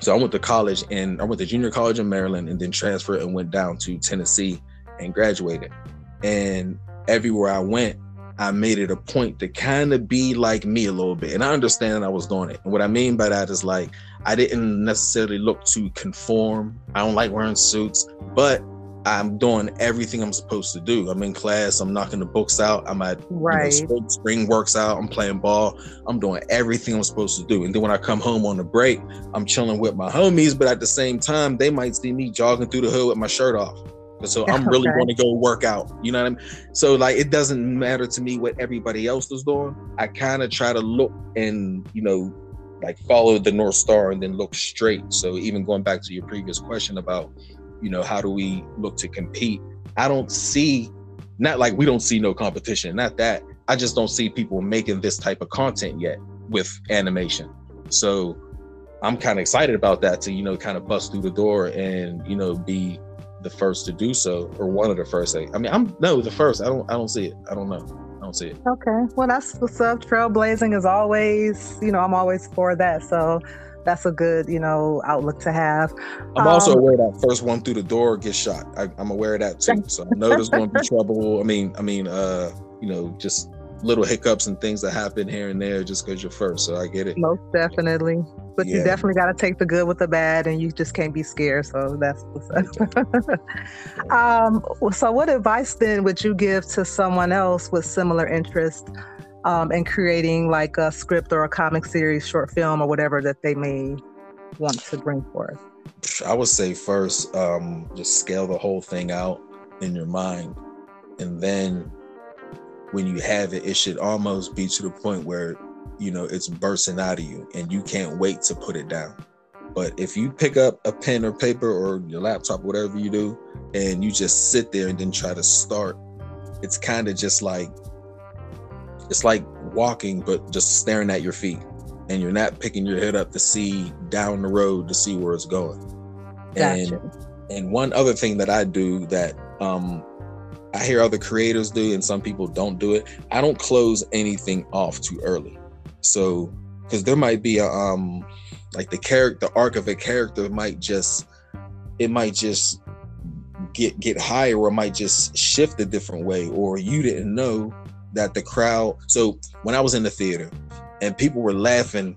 so 0.00 0.14
I 0.14 0.18
went 0.18 0.30
to 0.32 0.38
college 0.38 0.84
and 0.90 1.20
I 1.20 1.24
went 1.24 1.38
to 1.40 1.46
junior 1.46 1.70
college 1.70 1.98
in 1.98 2.08
Maryland 2.08 2.48
and 2.48 2.60
then 2.60 2.70
transferred 2.70 3.22
and 3.22 3.34
went 3.34 3.50
down 3.50 3.78
to 3.78 3.98
Tennessee 3.98 4.62
and 5.00 5.12
graduated. 5.14 5.72
And 6.22 6.78
everywhere 7.08 7.50
I 7.50 7.58
went, 7.60 7.98
I 8.38 8.50
made 8.52 8.78
it 8.78 8.90
a 8.90 8.96
point 8.96 9.38
to 9.40 9.48
kind 9.48 9.92
of 9.92 10.08
be 10.08 10.34
like 10.34 10.64
me 10.64 10.86
a 10.86 10.92
little 10.92 11.16
bit. 11.16 11.32
And 11.32 11.42
I 11.42 11.52
understand 11.52 12.04
I 12.04 12.08
was 12.08 12.26
doing 12.26 12.50
it. 12.50 12.60
And 12.64 12.72
what 12.72 12.82
I 12.82 12.86
mean 12.86 13.16
by 13.16 13.30
that 13.30 13.50
is 13.50 13.64
like 13.64 13.90
I 14.26 14.34
didn't 14.34 14.84
necessarily 14.84 15.38
look 15.38 15.64
to 15.64 15.90
conform. 15.90 16.78
I 16.94 17.00
don't 17.00 17.14
like 17.14 17.32
wearing 17.32 17.56
suits, 17.56 18.06
but 18.34 18.62
I'm 19.06 19.38
doing 19.38 19.70
everything 19.80 20.22
I'm 20.22 20.32
supposed 20.32 20.72
to 20.74 20.80
do. 20.80 21.10
I'm 21.10 21.22
in 21.22 21.32
class. 21.32 21.80
I'm 21.80 21.92
knocking 21.92 22.20
the 22.20 22.26
books 22.26 22.60
out. 22.60 22.84
I'm 22.86 23.00
at 23.02 23.20
right. 23.30 23.72
You 23.72 23.82
know, 23.82 23.86
spring, 23.86 24.08
spring, 24.08 24.46
works 24.46 24.76
out. 24.76 24.98
I'm 24.98 25.08
playing 25.08 25.38
ball. 25.38 25.80
I'm 26.06 26.20
doing 26.20 26.42
everything 26.50 26.94
I'm 26.94 27.02
supposed 27.02 27.40
to 27.40 27.46
do. 27.46 27.64
And 27.64 27.74
then 27.74 27.80
when 27.82 27.90
I 27.90 27.96
come 27.96 28.20
home 28.20 28.44
on 28.44 28.58
the 28.58 28.64
break, 28.64 29.00
I'm 29.32 29.46
chilling 29.46 29.78
with 29.78 29.94
my 29.96 30.10
homies. 30.10 30.56
But 30.58 30.68
at 30.68 30.80
the 30.80 30.86
same 30.86 31.18
time, 31.18 31.56
they 31.56 31.70
might 31.70 31.96
see 31.96 32.12
me 32.12 32.30
jogging 32.30 32.68
through 32.68 32.82
the 32.82 32.90
hood 32.90 33.08
with 33.08 33.18
my 33.18 33.26
shirt 33.26 33.56
off. 33.56 33.78
So 34.24 34.46
I'm 34.48 34.68
really 34.68 34.88
okay. 34.88 34.98
going 34.98 35.08
to 35.08 35.14
go 35.14 35.32
work 35.32 35.64
out. 35.64 35.90
You 36.02 36.12
know 36.12 36.22
what 36.22 36.32
I 36.32 36.36
mean? 36.36 36.74
So 36.74 36.94
like, 36.94 37.16
it 37.16 37.30
doesn't 37.30 37.78
matter 37.78 38.06
to 38.06 38.20
me 38.20 38.38
what 38.38 38.60
everybody 38.60 39.06
else 39.06 39.30
is 39.30 39.44
doing. 39.44 39.74
I 39.98 40.08
kind 40.08 40.42
of 40.42 40.50
try 40.50 40.72
to 40.74 40.80
look 40.80 41.12
and 41.36 41.88
you 41.94 42.02
know, 42.02 42.34
like 42.82 42.98
follow 43.00 43.38
the 43.38 43.52
north 43.52 43.74
star 43.76 44.10
and 44.10 44.22
then 44.22 44.36
look 44.36 44.54
straight. 44.54 45.04
So 45.08 45.36
even 45.36 45.64
going 45.64 45.82
back 45.82 46.02
to 46.02 46.12
your 46.12 46.26
previous 46.26 46.58
question 46.58 46.98
about 46.98 47.32
you 47.82 47.90
know 47.90 48.02
how 48.02 48.20
do 48.20 48.30
we 48.30 48.64
look 48.76 48.96
to 48.96 49.08
compete 49.08 49.60
i 49.96 50.08
don't 50.08 50.30
see 50.30 50.90
not 51.38 51.58
like 51.58 51.76
we 51.76 51.84
don't 51.84 52.00
see 52.00 52.18
no 52.18 52.34
competition 52.34 52.96
not 52.96 53.16
that 53.16 53.42
i 53.68 53.76
just 53.76 53.94
don't 53.94 54.08
see 54.08 54.28
people 54.28 54.60
making 54.60 55.00
this 55.00 55.16
type 55.16 55.40
of 55.40 55.48
content 55.50 56.00
yet 56.00 56.18
with 56.48 56.80
animation 56.90 57.50
so 57.88 58.36
i'm 59.02 59.16
kind 59.16 59.38
of 59.38 59.42
excited 59.42 59.74
about 59.74 60.00
that 60.00 60.20
to 60.20 60.32
you 60.32 60.42
know 60.42 60.56
kind 60.56 60.76
of 60.76 60.86
bust 60.86 61.12
through 61.12 61.22
the 61.22 61.30
door 61.30 61.66
and 61.68 62.26
you 62.26 62.36
know 62.36 62.54
be 62.54 62.98
the 63.42 63.50
first 63.50 63.86
to 63.86 63.92
do 63.92 64.12
so 64.12 64.52
or 64.58 64.66
one 64.66 64.90
of 64.90 64.96
the 64.96 65.04
first 65.04 65.36
i 65.36 65.58
mean 65.58 65.72
i'm 65.72 65.96
no 66.00 66.20
the 66.20 66.30
first 66.30 66.60
i 66.60 66.66
don't 66.66 66.90
i 66.90 66.94
don't 66.94 67.08
see 67.08 67.26
it 67.26 67.34
i 67.50 67.54
don't 67.54 67.68
know 67.68 68.06
I 68.20 68.24
don't 68.24 68.36
see 68.36 68.48
it. 68.48 68.58
Okay. 68.66 69.14
Well, 69.16 69.28
that's 69.28 69.54
what's 69.54 69.80
up. 69.80 70.04
Trailblazing 70.04 70.76
is 70.76 70.84
always, 70.84 71.78
you 71.80 71.90
know, 71.90 72.00
I'm 72.00 72.12
always 72.12 72.48
for 72.48 72.76
that. 72.76 73.02
So 73.02 73.40
that's 73.84 74.06
a 74.06 74.12
good 74.12 74.48
you 74.48 74.60
know 74.60 75.02
outlook 75.06 75.40
to 75.40 75.52
have. 75.52 75.92
I'm 76.36 76.46
um, 76.46 76.48
also 76.48 76.74
aware 76.74 76.96
that 76.96 77.20
first 77.26 77.42
one 77.42 77.60
through 77.60 77.74
the 77.74 77.82
door 77.82 78.16
gets 78.16 78.36
shot. 78.36 78.66
I, 78.76 78.88
am 78.98 79.10
aware 79.10 79.34
of 79.34 79.40
that 79.40 79.60
too. 79.60 79.82
So 79.86 80.04
i 80.04 80.14
know 80.16 80.28
there's 80.28 80.48
going 80.48 80.70
to 80.70 80.80
be 80.80 80.86
trouble. 80.86 81.40
I 81.40 81.44
mean 81.44 81.74
i 81.78 81.82
mean 81.82 82.06
uh 82.08 82.50
you 82.80 82.88
know 82.88 83.14
just 83.18 83.50
little 83.82 84.04
hiccups 84.04 84.46
and 84.46 84.60
things 84.60 84.82
that 84.82 84.90
happen 84.92 85.26
here 85.26 85.48
and 85.48 85.60
there 85.60 85.82
just 85.82 86.04
because 86.04 86.22
you're 86.22 86.30
first. 86.30 86.66
So 86.66 86.76
i 86.76 86.86
get 86.86 87.06
it. 87.06 87.16
Most 87.16 87.40
definitely. 87.52 88.22
But 88.56 88.66
yeah. 88.66 88.78
you 88.78 88.84
definitely 88.84 89.14
got 89.14 89.26
to 89.26 89.34
take 89.34 89.58
the 89.58 89.64
good 89.64 89.86
with 89.86 89.98
the 89.98 90.08
bad 90.08 90.46
and 90.46 90.60
you 90.60 90.70
just 90.70 90.92
can't 90.94 91.14
be 91.14 91.22
scared. 91.22 91.66
So 91.66 91.96
that's 91.98 92.22
um 94.10 94.62
so 94.92 95.12
what 95.12 95.30
advice 95.30 95.74
then 95.74 96.04
would 96.04 96.22
you 96.22 96.34
give 96.34 96.66
to 96.66 96.84
someone 96.84 97.32
else 97.32 97.72
with 97.72 97.86
similar 97.86 98.26
interest 98.26 98.90
um, 99.44 99.70
and 99.70 99.86
creating 99.86 100.50
like 100.50 100.76
a 100.76 100.92
script 100.92 101.32
or 101.32 101.44
a 101.44 101.48
comic 101.48 101.84
series, 101.84 102.26
short 102.26 102.50
film, 102.50 102.82
or 102.82 102.88
whatever 102.88 103.22
that 103.22 103.42
they 103.42 103.54
may 103.54 103.96
want 104.58 104.78
to 104.78 104.98
bring 104.98 105.22
forth? 105.32 105.58
I 106.26 106.34
would 106.34 106.48
say 106.48 106.74
first, 106.74 107.34
um, 107.34 107.90
just 107.94 108.18
scale 108.18 108.46
the 108.46 108.58
whole 108.58 108.80
thing 108.80 109.10
out 109.10 109.40
in 109.80 109.94
your 109.94 110.06
mind. 110.06 110.54
And 111.18 111.40
then 111.40 111.90
when 112.92 113.06
you 113.06 113.20
have 113.20 113.54
it, 113.54 113.64
it 113.64 113.76
should 113.76 113.98
almost 113.98 114.54
be 114.54 114.66
to 114.68 114.82
the 114.82 114.90
point 114.90 115.24
where, 115.24 115.56
you 115.98 116.10
know, 116.10 116.24
it's 116.24 116.48
bursting 116.48 116.98
out 116.98 117.18
of 117.18 117.24
you 117.24 117.48
and 117.54 117.72
you 117.72 117.82
can't 117.82 118.18
wait 118.18 118.42
to 118.42 118.54
put 118.54 118.76
it 118.76 118.88
down. 118.88 119.14
But 119.74 119.98
if 119.98 120.16
you 120.16 120.30
pick 120.30 120.56
up 120.56 120.80
a 120.86 120.92
pen 120.92 121.24
or 121.24 121.32
paper 121.32 121.70
or 121.70 122.02
your 122.08 122.20
laptop, 122.20 122.62
whatever 122.62 122.98
you 122.98 123.10
do, 123.10 123.38
and 123.74 124.02
you 124.02 124.10
just 124.10 124.50
sit 124.50 124.72
there 124.72 124.88
and 124.88 124.98
then 124.98 125.12
try 125.12 125.32
to 125.32 125.42
start, 125.42 125.96
it's 126.62 126.76
kind 126.76 127.06
of 127.08 127.16
just 127.16 127.40
like 127.40 127.70
it's 129.10 129.24
like 129.24 129.44
walking 129.74 130.20
but 130.20 130.50
just 130.50 130.78
staring 130.80 131.10
at 131.10 131.22
your 131.22 131.32
feet. 131.32 131.60
And 132.08 132.20
you're 132.20 132.32
not 132.32 132.58
picking 132.58 132.86
your 132.86 132.98
head 132.98 133.14
up 133.14 133.30
to 133.32 133.38
see 133.38 133.92
down 134.08 134.42
the 134.42 134.48
road 134.48 134.88
to 134.88 134.94
see 134.94 135.16
where 135.16 135.34
it's 135.34 135.46
going. 135.46 135.78
Gotcha. 136.54 136.96
and 136.96 137.12
and 137.50 137.70
one 137.70 137.92
other 137.92 138.12
thing 138.12 138.38
that 138.38 138.50
i 138.50 138.64
do 138.64 139.06
that 139.06 139.34
um 139.60 140.04
i 140.74 140.84
hear 140.84 141.00
other 141.00 141.18
creators 141.18 141.70
do 141.70 141.94
and 141.94 142.04
some 142.04 142.20
people 142.20 142.46
don't 142.46 142.78
do 142.78 142.94
it 142.94 143.06
i 143.30 143.40
don't 143.40 143.58
close 143.58 144.02
anything 144.12 144.66
off 144.72 145.00
too 145.00 145.20
early. 145.22 145.56
So 146.00 146.52
because 146.82 147.04
there 147.04 147.16
might 147.16 147.42
be 147.42 147.58
a 147.58 147.66
um 147.66 148.24
like 148.74 148.90
the 148.90 148.98
character 148.98 149.46
the 149.46 149.52
arc 149.54 149.76
of 149.76 149.86
a 149.88 149.94
character 149.94 150.48
might 150.48 150.80
just 150.80 151.26
it 151.98 152.10
might 152.10 152.34
just 152.34 152.80
get 153.72 153.98
get 154.00 154.18
higher 154.18 154.56
or 154.56 154.68
it 154.68 154.72
might 154.72 154.94
just 154.94 155.36
shift 155.36 155.80
a 155.80 155.84
different 155.84 156.24
way 156.24 156.48
or 156.48 156.78
you 156.78 157.02
didn't 157.02 157.32
know 157.32 157.72
that 158.12 158.34
the 158.34 158.42
crowd 158.42 158.96
so 159.06 159.38
when 159.62 159.74
I 159.74 159.80
was 159.80 159.94
in 159.94 160.02
the 160.02 160.10
theater 160.10 160.50
and 161.00 161.16
people 161.16 161.42
were 161.42 161.54
laughing 161.54 162.16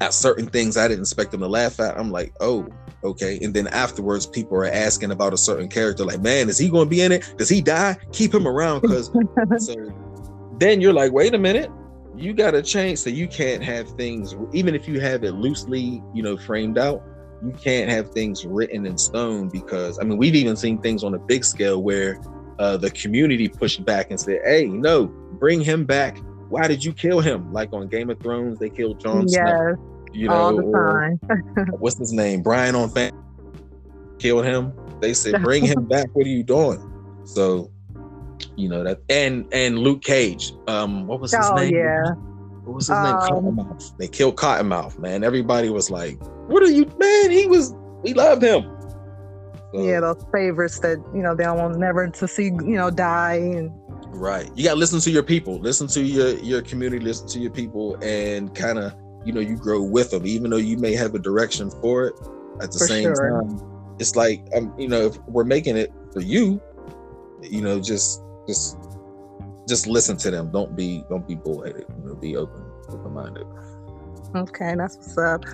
at 0.00 0.12
certain 0.12 0.46
things 0.46 0.76
I 0.76 0.88
didn't 0.88 1.02
expect 1.02 1.30
them 1.30 1.40
to 1.40 1.48
laugh 1.48 1.78
at, 1.80 1.98
I'm 1.98 2.10
like, 2.10 2.34
oh, 2.40 2.66
okay. 3.04 3.38
And 3.42 3.54
then 3.54 3.68
afterwards, 3.68 4.26
people 4.26 4.56
are 4.56 4.66
asking 4.66 5.10
about 5.10 5.32
a 5.32 5.36
certain 5.36 5.68
character, 5.68 6.04
like, 6.04 6.20
man, 6.20 6.48
is 6.48 6.58
he 6.58 6.68
going 6.68 6.86
to 6.86 6.90
be 6.90 7.02
in 7.02 7.12
it? 7.12 7.34
Does 7.36 7.48
he 7.48 7.60
die? 7.60 7.96
Keep 8.12 8.34
him 8.34 8.46
around, 8.46 8.80
because 8.80 9.10
so 9.66 9.74
then 10.58 10.80
you're 10.80 10.92
like, 10.92 11.12
wait 11.12 11.34
a 11.34 11.38
minute, 11.38 11.70
you 12.16 12.32
got 12.32 12.52
to 12.52 12.62
change. 12.62 12.98
So 12.98 13.10
you 13.10 13.28
can't 13.28 13.62
have 13.62 13.88
things, 13.90 14.34
even 14.52 14.74
if 14.74 14.88
you 14.88 15.00
have 15.00 15.24
it 15.24 15.32
loosely, 15.32 16.02
you 16.14 16.22
know, 16.22 16.36
framed 16.36 16.78
out. 16.78 17.02
You 17.44 17.52
can't 17.52 17.90
have 17.90 18.12
things 18.12 18.46
written 18.46 18.86
in 18.86 18.96
stone 18.96 19.48
because 19.48 19.98
I 19.98 20.04
mean, 20.04 20.16
we've 20.16 20.36
even 20.36 20.54
seen 20.54 20.80
things 20.80 21.02
on 21.02 21.14
a 21.14 21.18
big 21.18 21.44
scale 21.44 21.82
where 21.82 22.20
uh, 22.62 22.76
the 22.76 22.90
community 22.90 23.48
pushed 23.48 23.84
back 23.84 24.10
and 24.10 24.20
said, 24.20 24.40
"Hey, 24.44 24.66
no, 24.66 25.06
bring 25.06 25.60
him 25.60 25.84
back. 25.84 26.18
Why 26.48 26.68
did 26.68 26.84
you 26.84 26.92
kill 26.92 27.18
him? 27.20 27.52
Like 27.52 27.72
on 27.72 27.88
Game 27.88 28.08
of 28.08 28.20
Thrones, 28.20 28.60
they 28.60 28.70
killed 28.70 29.00
Jon 29.00 29.28
Snow. 29.28 29.74
You 30.12 30.28
know, 30.28 30.34
all 30.34 30.56
the 30.56 30.70
time. 30.70 31.66
what's 31.78 31.98
his 31.98 32.12
name? 32.12 32.40
Brian 32.40 32.76
on 32.76 32.88
Fan. 32.90 33.12
killed 34.20 34.44
him. 34.44 34.72
They 35.00 35.12
said, 35.12 35.42
"Bring 35.42 35.64
him 35.64 35.86
back. 35.86 36.06
What 36.12 36.24
are 36.24 36.30
you 36.30 36.44
doing?" 36.44 36.88
So, 37.24 37.68
you 38.54 38.68
know 38.68 38.84
that, 38.84 39.00
and 39.08 39.44
and 39.52 39.80
Luke 39.80 40.02
Cage. 40.02 40.52
Um, 40.68 41.08
what 41.08 41.18
was 41.18 41.32
his 41.32 41.44
oh, 41.44 41.56
name? 41.56 41.74
yeah. 41.74 42.04
What 42.64 42.76
was 42.76 42.86
his 42.86 42.96
Um, 42.96 43.04
name? 43.04 43.56
Cottonmouth. 43.56 43.96
They 43.98 44.06
killed 44.06 44.36
Cottonmouth. 44.36 45.00
Man, 45.00 45.24
everybody 45.24 45.68
was 45.68 45.90
like, 45.90 46.16
"What 46.46 46.62
are 46.62 46.70
you, 46.70 46.86
man? 46.96 47.32
He 47.32 47.48
was. 47.48 47.74
We 48.04 48.14
loved 48.14 48.42
him." 48.42 48.64
So, 49.72 49.82
Yeah, 49.82 50.00
those 50.00 50.24
favorites 50.32 50.80
that, 50.80 50.98
you 51.14 51.22
know, 51.22 51.34
they 51.34 51.44
don't 51.44 51.58
want 51.58 51.78
never 51.78 52.08
to 52.08 52.28
see, 52.28 52.44
you 52.44 52.76
know, 52.76 52.90
die 52.90 53.34
and 53.34 53.72
Right. 54.14 54.50
You 54.54 54.64
got 54.64 54.74
to 54.74 54.78
listen 54.78 55.00
to 55.00 55.10
your 55.10 55.22
people, 55.22 55.58
listen 55.58 55.86
to 55.88 56.02
your 56.02 56.36
your 56.38 56.60
community, 56.62 57.02
listen 57.02 57.26
to 57.28 57.38
your 57.38 57.50
people, 57.50 57.96
and 58.02 58.54
kind 58.54 58.78
of 58.78 58.94
you 59.24 59.32
know 59.32 59.40
you 59.40 59.56
grow 59.56 59.82
with 59.82 60.10
them, 60.10 60.26
even 60.26 60.50
though 60.50 60.58
you 60.58 60.76
may 60.76 60.94
have 60.94 61.14
a 61.14 61.18
direction 61.18 61.70
for 61.80 62.06
it. 62.06 62.14
At 62.60 62.70
the 62.70 62.78
For 62.78 62.86
same 62.86 63.04
sure. 63.04 63.42
time, 63.42 63.58
it's 63.98 64.14
like 64.14 64.46
um, 64.54 64.74
you 64.78 64.88
know 64.88 65.06
if 65.06 65.18
we're 65.28 65.44
making 65.44 65.76
it 65.78 65.92
for 66.12 66.20
you, 66.20 66.60
you 67.40 67.62
know 67.62 67.80
just 67.80 68.22
just 68.46 68.76
just 69.66 69.86
listen 69.86 70.16
to 70.18 70.30
them. 70.30 70.50
Don't 70.52 70.76
be 70.76 71.04
don't 71.08 71.26
be 71.26 71.34
bullheaded. 71.34 71.86
You 71.88 72.10
know, 72.10 72.14
be 72.14 72.36
open 72.36 72.64
open 72.90 73.14
minded. 73.14 73.46
Okay, 74.36 74.74
that's 74.76 74.96
what's 74.96 75.18
up. 75.18 75.44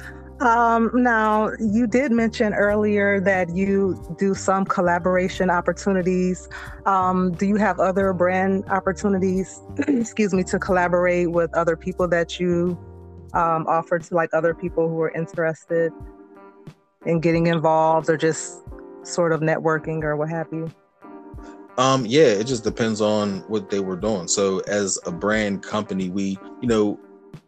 Um, 0.41 0.91
now, 0.95 1.51
you 1.59 1.89
did 1.89 2.13
mention 2.13 2.55
earlier 2.55 3.21
that 3.21 3.51
you 3.51 4.01
do 4.19 4.35
some 4.35 4.65
collaboration 4.65 5.51
opportunities. 5.51 6.49
Um, 6.87 7.33
do 7.33 7.45
you 7.47 7.57
have 7.57 7.81
other 7.81 8.13
brand 8.13 8.65
opportunities, 8.69 9.61
excuse 9.89 10.33
me, 10.33 10.45
to 10.45 10.59
collaborate 10.61 11.33
with 11.33 11.53
other 11.57 11.77
people 11.77 12.07
that 12.09 12.39
you 12.39 12.79
um, 13.35 13.67
offer 13.67 13.99
to 13.99 14.15
like 14.15 14.31
other 14.33 14.55
people 14.55 14.89
who 14.89 15.01
are 15.01 15.11
interested 15.11 15.93
in 17.05 17.19
getting 17.19 17.49
involved 17.49 18.09
or 18.09 18.17
just 18.17 18.63
sort 19.03 19.33
of 19.33 19.41
networking 19.41 20.05
or 20.05 20.17
what 20.17 20.29
have 20.29 20.47
you? 20.53 20.71
Um, 21.79 22.07
yeah, 22.07 22.27
it 22.27 22.45
just 22.45 22.63
depends 22.63 23.01
on 23.01 23.41
what 23.49 23.71
they 23.71 23.81
were 23.81 23.97
doing. 23.97 24.29
So 24.29 24.61
as 24.61 24.99
a 25.05 25.11
brand 25.11 25.63
company, 25.65 26.11
we, 26.11 26.39
you 26.61 26.69
know, 26.69 26.99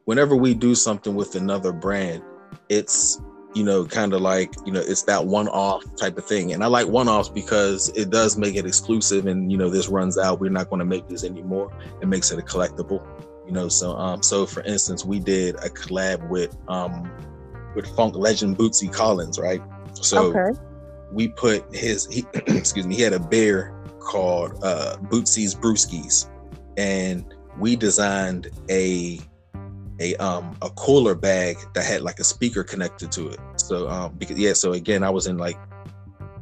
whenever 0.07 0.35
we 0.35 0.55
do 0.55 0.75
something 0.75 1.15
with 1.15 1.35
another 1.35 1.73
brand, 1.73 2.23
it's, 2.71 3.21
you 3.55 3.65
know, 3.65 3.85
kind 3.85 4.15
of 4.15 4.21
like, 4.23 4.55
you 4.65 4.73
know, 4.73 4.81
it's 4.81 5.03
that 5.03 5.27
one-off 5.27 5.85
type 5.97 6.17
of 6.17 6.25
thing. 6.25 6.53
And 6.53 6.63
I 6.63 6.69
like 6.69 6.87
one-offs 6.87 7.29
because 7.29 7.89
it 7.97 8.09
does 8.09 8.39
make 8.39 8.55
it 8.55 8.65
exclusive 8.65 9.27
and, 9.27 9.51
you 9.51 9.59
know, 9.59 9.69
this 9.69 9.89
runs 9.89 10.17
out. 10.17 10.41
We're 10.41 10.51
not 10.51 10.71
going 10.71 10.79
to 10.79 10.87
make 10.87 11.09
this 11.09 11.25
anymore. 11.25 11.71
It 12.01 12.07
makes 12.07 12.31
it 12.31 12.39
a 12.39 12.43
collectible, 12.43 13.05
you 13.45 13.53
know. 13.53 13.69
So 13.69 13.97
um, 13.97 14.23
so 14.23 14.47
for 14.47 14.63
instance, 14.63 15.05
we 15.05 15.19
did 15.19 15.57
a 15.57 15.69
collab 15.69 16.27
with 16.31 16.57
um 16.69 17.11
with 17.75 17.87
funk 17.97 18.15
legend 18.15 18.57
Bootsy 18.57 18.91
Collins, 18.91 19.39
right? 19.39 19.61
So 19.95 20.33
okay. 20.35 20.59
we 21.13 21.29
put 21.29 21.75
his 21.75 22.07
he 22.07 22.25
excuse 22.47 22.87
me 22.87 22.95
he 22.95 23.03
had 23.03 23.13
a 23.13 23.21
bear 23.21 23.75
called 23.99 24.53
uh 24.63 24.97
bootsy's 25.03 25.55
brewskis 25.55 26.31
and 26.77 27.35
we 27.59 27.77
designed 27.77 28.49
a 28.71 29.21
a 30.01 30.15
um 30.17 30.57
a 30.63 30.71
cooler 30.71 31.15
bag 31.15 31.57
that 31.75 31.85
had 31.85 32.03
like 32.03 32.19
a 32.19 32.25
speaker 32.25 32.65
connected 32.65 33.13
to 33.13 33.29
it. 33.29 33.39
So 33.57 33.89
um 33.89 34.15
because 34.19 34.39
yeah 34.39 34.55
so 34.55 34.73
again 34.73 35.03
i 35.03 35.11
was 35.11 35.27
in 35.27 35.39
like 35.39 35.59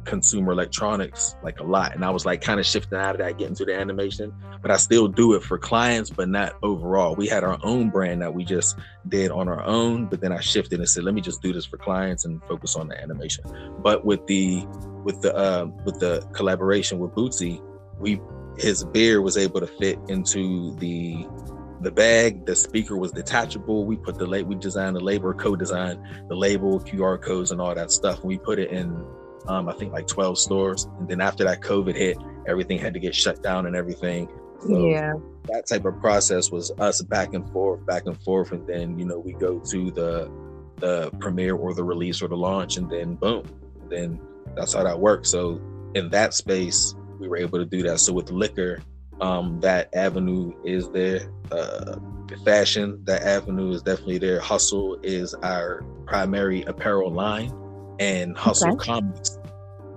consumer 0.05 0.53
electronics 0.53 1.35
like 1.43 1.59
a 1.59 1.63
lot 1.63 1.93
and 1.93 2.03
i 2.03 2.09
was 2.09 2.25
like 2.25 2.41
kind 2.41 2.59
of 2.59 2.65
shifting 2.65 2.97
out 2.97 3.11
of 3.11 3.17
that 3.19 3.37
getting 3.37 3.53
to 3.53 3.63
the 3.65 3.75
animation 3.75 4.33
but 4.61 4.71
i 4.71 4.77
still 4.77 5.07
do 5.07 5.33
it 5.33 5.43
for 5.43 5.57
clients 5.59 6.09
but 6.09 6.27
not 6.27 6.55
overall. 6.63 7.15
We 7.15 7.27
had 7.27 7.43
our 7.43 7.59
own 7.63 7.89
brand 7.89 8.21
that 8.23 8.33
we 8.33 8.43
just 8.43 8.77
did 9.07 9.29
on 9.29 9.47
our 9.47 9.63
own 9.63 10.07
but 10.07 10.19
then 10.21 10.31
i 10.31 10.39
shifted 10.39 10.79
and 10.79 10.89
said 10.89 11.03
let 11.03 11.13
me 11.13 11.21
just 11.21 11.43
do 11.43 11.53
this 11.53 11.65
for 11.65 11.77
clients 11.77 12.25
and 12.25 12.41
focus 12.45 12.75
on 12.75 12.87
the 12.87 12.99
animation. 12.99 13.43
But 13.79 14.03
with 14.03 14.25
the 14.25 14.65
with 15.03 15.21
the 15.21 15.35
uh, 15.35 15.65
with 15.85 15.99
the 15.99 16.27
collaboration 16.33 16.99
with 16.99 17.11
Bootsy, 17.11 17.61
we 17.97 18.19
his 18.57 18.83
beer 18.83 19.21
was 19.21 19.37
able 19.37 19.59
to 19.59 19.67
fit 19.67 19.97
into 20.07 20.75
the 20.75 21.25
the 21.81 21.91
bag. 21.91 22.45
The 22.45 22.55
speaker 22.55 22.97
was 22.97 23.11
detachable. 23.11 23.85
We 23.85 23.95
put 23.95 24.17
the 24.17 24.25
label, 24.25 24.49
we 24.49 24.55
designed 24.55 24.95
the 24.95 25.01
label, 25.01 25.33
co-designed 25.33 25.99
the 26.27 26.35
label, 26.35 26.79
QR 26.79 27.21
codes, 27.21 27.51
and 27.51 27.61
all 27.61 27.73
that 27.73 27.91
stuff. 27.91 28.23
We 28.23 28.37
put 28.37 28.59
it 28.59 28.71
in, 28.71 29.05
um, 29.47 29.69
I 29.69 29.73
think 29.73 29.93
like 29.93 30.07
12 30.07 30.37
stores. 30.37 30.87
And 30.99 31.07
then 31.07 31.21
after 31.21 31.43
that 31.45 31.61
COVID 31.61 31.95
hit, 31.95 32.17
everything 32.47 32.77
had 32.77 32.93
to 32.93 32.99
get 32.99 33.15
shut 33.15 33.41
down 33.41 33.65
and 33.65 33.75
everything. 33.75 34.29
So 34.61 34.87
yeah. 34.87 35.13
that 35.45 35.67
type 35.67 35.85
of 35.85 35.99
process 35.99 36.51
was 36.51 36.71
us 36.79 37.01
back 37.01 37.33
and 37.33 37.49
forth, 37.51 37.85
back 37.85 38.05
and 38.05 38.21
forth, 38.23 38.51
and 38.51 38.67
then 38.67 38.99
you 38.99 39.05
know 39.05 39.17
we 39.17 39.33
go 39.33 39.59
to 39.59 39.91
the 39.91 40.29
the 40.77 41.11
premiere 41.19 41.55
or 41.55 41.73
the 41.73 41.83
release 41.83 42.21
or 42.21 42.27
the 42.27 42.35
launch, 42.35 42.77
and 42.77 42.89
then 42.89 43.15
boom, 43.15 43.45
then 43.89 44.19
that's 44.55 44.73
how 44.73 44.83
that 44.83 44.99
works. 44.99 45.29
So 45.29 45.61
in 45.95 46.09
that 46.09 46.33
space, 46.33 46.93
we 47.19 47.27
were 47.27 47.37
able 47.37 47.59
to 47.59 47.65
do 47.65 47.83
that. 47.83 47.99
So 47.99 48.13
with 48.13 48.31
liquor, 48.31 48.81
um, 49.21 49.59
that 49.61 49.93
avenue 49.93 50.53
is 50.63 50.89
there. 50.89 51.31
Uh, 51.51 51.97
fashion, 52.45 53.01
that 53.05 53.23
avenue 53.23 53.71
is 53.71 53.81
definitely 53.81 54.19
there. 54.19 54.39
Hustle 54.39 54.99
is 55.03 55.33
our 55.35 55.83
primary 56.05 56.63
apparel 56.63 57.11
line, 57.11 57.51
and 57.99 58.37
Hustle 58.37 58.75
Comics 58.75 59.39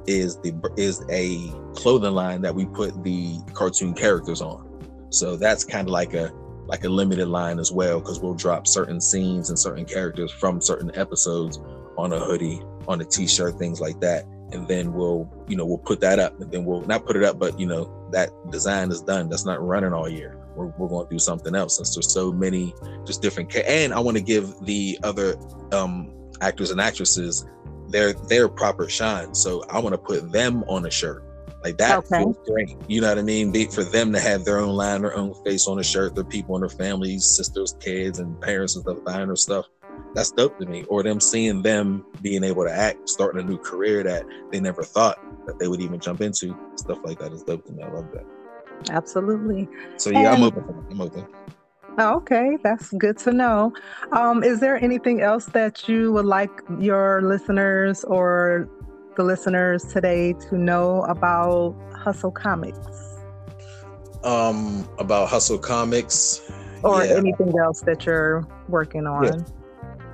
is 0.06 0.36
the 0.38 0.52
is 0.76 1.04
a 1.10 1.52
clothing 1.74 2.12
line 2.12 2.42
that 2.42 2.54
we 2.54 2.66
put 2.66 3.04
the 3.04 3.38
cartoon 3.52 3.94
characters 3.94 4.40
on. 4.40 4.68
So 5.10 5.36
that's 5.36 5.64
kind 5.64 5.86
of 5.88 5.92
like 5.92 6.14
a 6.14 6.32
like 6.66 6.84
a 6.84 6.88
limited 6.88 7.28
line 7.28 7.58
as 7.58 7.70
well 7.70 8.00
because 8.00 8.20
we'll 8.20 8.34
drop 8.34 8.66
certain 8.66 9.00
scenes 9.00 9.50
and 9.50 9.58
certain 9.58 9.84
characters 9.84 10.32
from 10.32 10.60
certain 10.60 10.90
episodes 10.94 11.60
on 11.98 12.12
a 12.12 12.18
hoodie, 12.18 12.62
on 12.88 13.00
a 13.00 13.04
t-shirt, 13.04 13.58
things 13.58 13.80
like 13.80 14.00
that. 14.00 14.24
And 14.52 14.68
then 14.68 14.92
we'll, 14.92 15.30
you 15.48 15.56
know, 15.56 15.64
we'll 15.64 15.78
put 15.78 16.00
that 16.00 16.18
up 16.18 16.38
and 16.40 16.50
then 16.52 16.64
we'll 16.64 16.82
not 16.82 17.06
put 17.06 17.16
it 17.16 17.24
up, 17.24 17.38
but 17.38 17.58
you 17.58 17.66
know, 17.66 18.08
that 18.12 18.30
design 18.50 18.90
is 18.90 19.00
done. 19.00 19.28
That's 19.28 19.46
not 19.46 19.66
running 19.66 19.92
all 19.92 20.08
year. 20.08 20.38
We're, 20.54 20.66
we're 20.66 20.88
going 20.88 21.06
to 21.08 21.14
do 21.14 21.18
something 21.18 21.54
else 21.54 21.76
since 21.78 21.94
there's 21.94 22.12
so 22.12 22.30
many 22.32 22.74
just 23.06 23.22
different. 23.22 23.50
Ca- 23.50 23.64
and 23.66 23.94
I 23.94 24.00
want 24.00 24.18
to 24.18 24.22
give 24.22 24.54
the 24.66 24.98
other 25.02 25.36
um, 25.72 26.12
actors 26.42 26.70
and 26.70 26.80
actresses 26.80 27.46
their 27.88 28.12
their 28.12 28.48
proper 28.48 28.88
shine. 28.88 29.34
So 29.34 29.64
I 29.70 29.78
want 29.78 29.94
to 29.94 29.98
put 29.98 30.30
them 30.32 30.62
on 30.64 30.84
a 30.86 30.90
shirt. 30.90 31.24
Like 31.64 31.78
that 31.78 31.98
Okay. 31.98 32.18
feels 32.18 32.36
great. 32.46 32.76
You 32.88 33.00
know 33.00 33.08
what 33.08 33.18
I 33.18 33.22
mean? 33.22 33.52
Be, 33.52 33.66
for 33.66 33.84
them 33.84 34.12
to 34.12 34.20
have 34.20 34.44
their 34.44 34.58
own 34.58 34.74
line, 34.74 35.02
their 35.02 35.16
own 35.16 35.32
face 35.44 35.66
on 35.68 35.78
a 35.78 35.82
shirt, 35.82 36.14
their 36.14 36.24
people 36.24 36.56
and 36.56 36.62
their 36.62 36.76
families, 36.76 37.24
sisters, 37.24 37.76
kids, 37.80 38.18
and 38.18 38.38
parents 38.40 38.74
and 38.74 38.82
stuff 38.82 38.98
buying 39.04 39.28
their 39.28 39.36
stuff. 39.36 39.66
That's 40.14 40.30
dope 40.30 40.58
to 40.58 40.66
me. 40.66 40.84
Or 40.84 41.02
them 41.02 41.20
seeing 41.20 41.62
them 41.62 42.04
being 42.20 42.44
able 42.44 42.64
to 42.64 42.72
act, 42.72 43.08
starting 43.08 43.40
a 43.40 43.44
new 43.44 43.58
career 43.58 44.02
that 44.02 44.24
they 44.50 44.60
never 44.60 44.82
thought 44.82 45.18
that 45.46 45.58
they 45.58 45.68
would 45.68 45.80
even 45.80 45.98
jump 46.00 46.20
into. 46.20 46.56
Stuff 46.76 46.98
like 47.04 47.18
that 47.20 47.32
is 47.32 47.42
dope 47.42 47.64
to 47.66 47.72
me. 47.72 47.82
I 47.82 47.88
love 47.90 48.10
that. 48.12 48.24
Absolutely. 48.90 49.68
So 49.96 50.10
yeah, 50.10 50.32
I'm 50.32 50.42
open. 50.42 50.64
for. 50.64 50.84
I'm 50.90 51.00
open. 51.00 51.26
Oh, 51.98 52.16
Okay, 52.16 52.56
that's 52.62 52.90
good 52.92 53.18
to 53.18 53.32
know. 53.32 53.72
Um, 54.12 54.42
is 54.42 54.60
there 54.60 54.82
anything 54.82 55.20
else 55.20 55.46
that 55.46 55.88
you 55.88 56.10
would 56.12 56.24
like 56.24 56.50
your 56.78 57.20
listeners 57.22 58.02
or 58.04 58.66
the 59.16 59.22
listeners 59.22 59.84
today 59.84 60.32
to 60.48 60.56
know 60.56 61.02
about 61.02 61.76
Hustle 61.94 62.30
Comics 62.30 62.78
Um, 64.24 64.88
about 64.98 65.28
Hustle 65.28 65.58
Comics. 65.58 66.40
or 66.82 67.04
yeah. 67.04 67.14
anything 67.16 67.52
else 67.58 67.82
that 67.82 68.06
you're 68.06 68.46
working 68.68 69.06
on? 69.06 69.44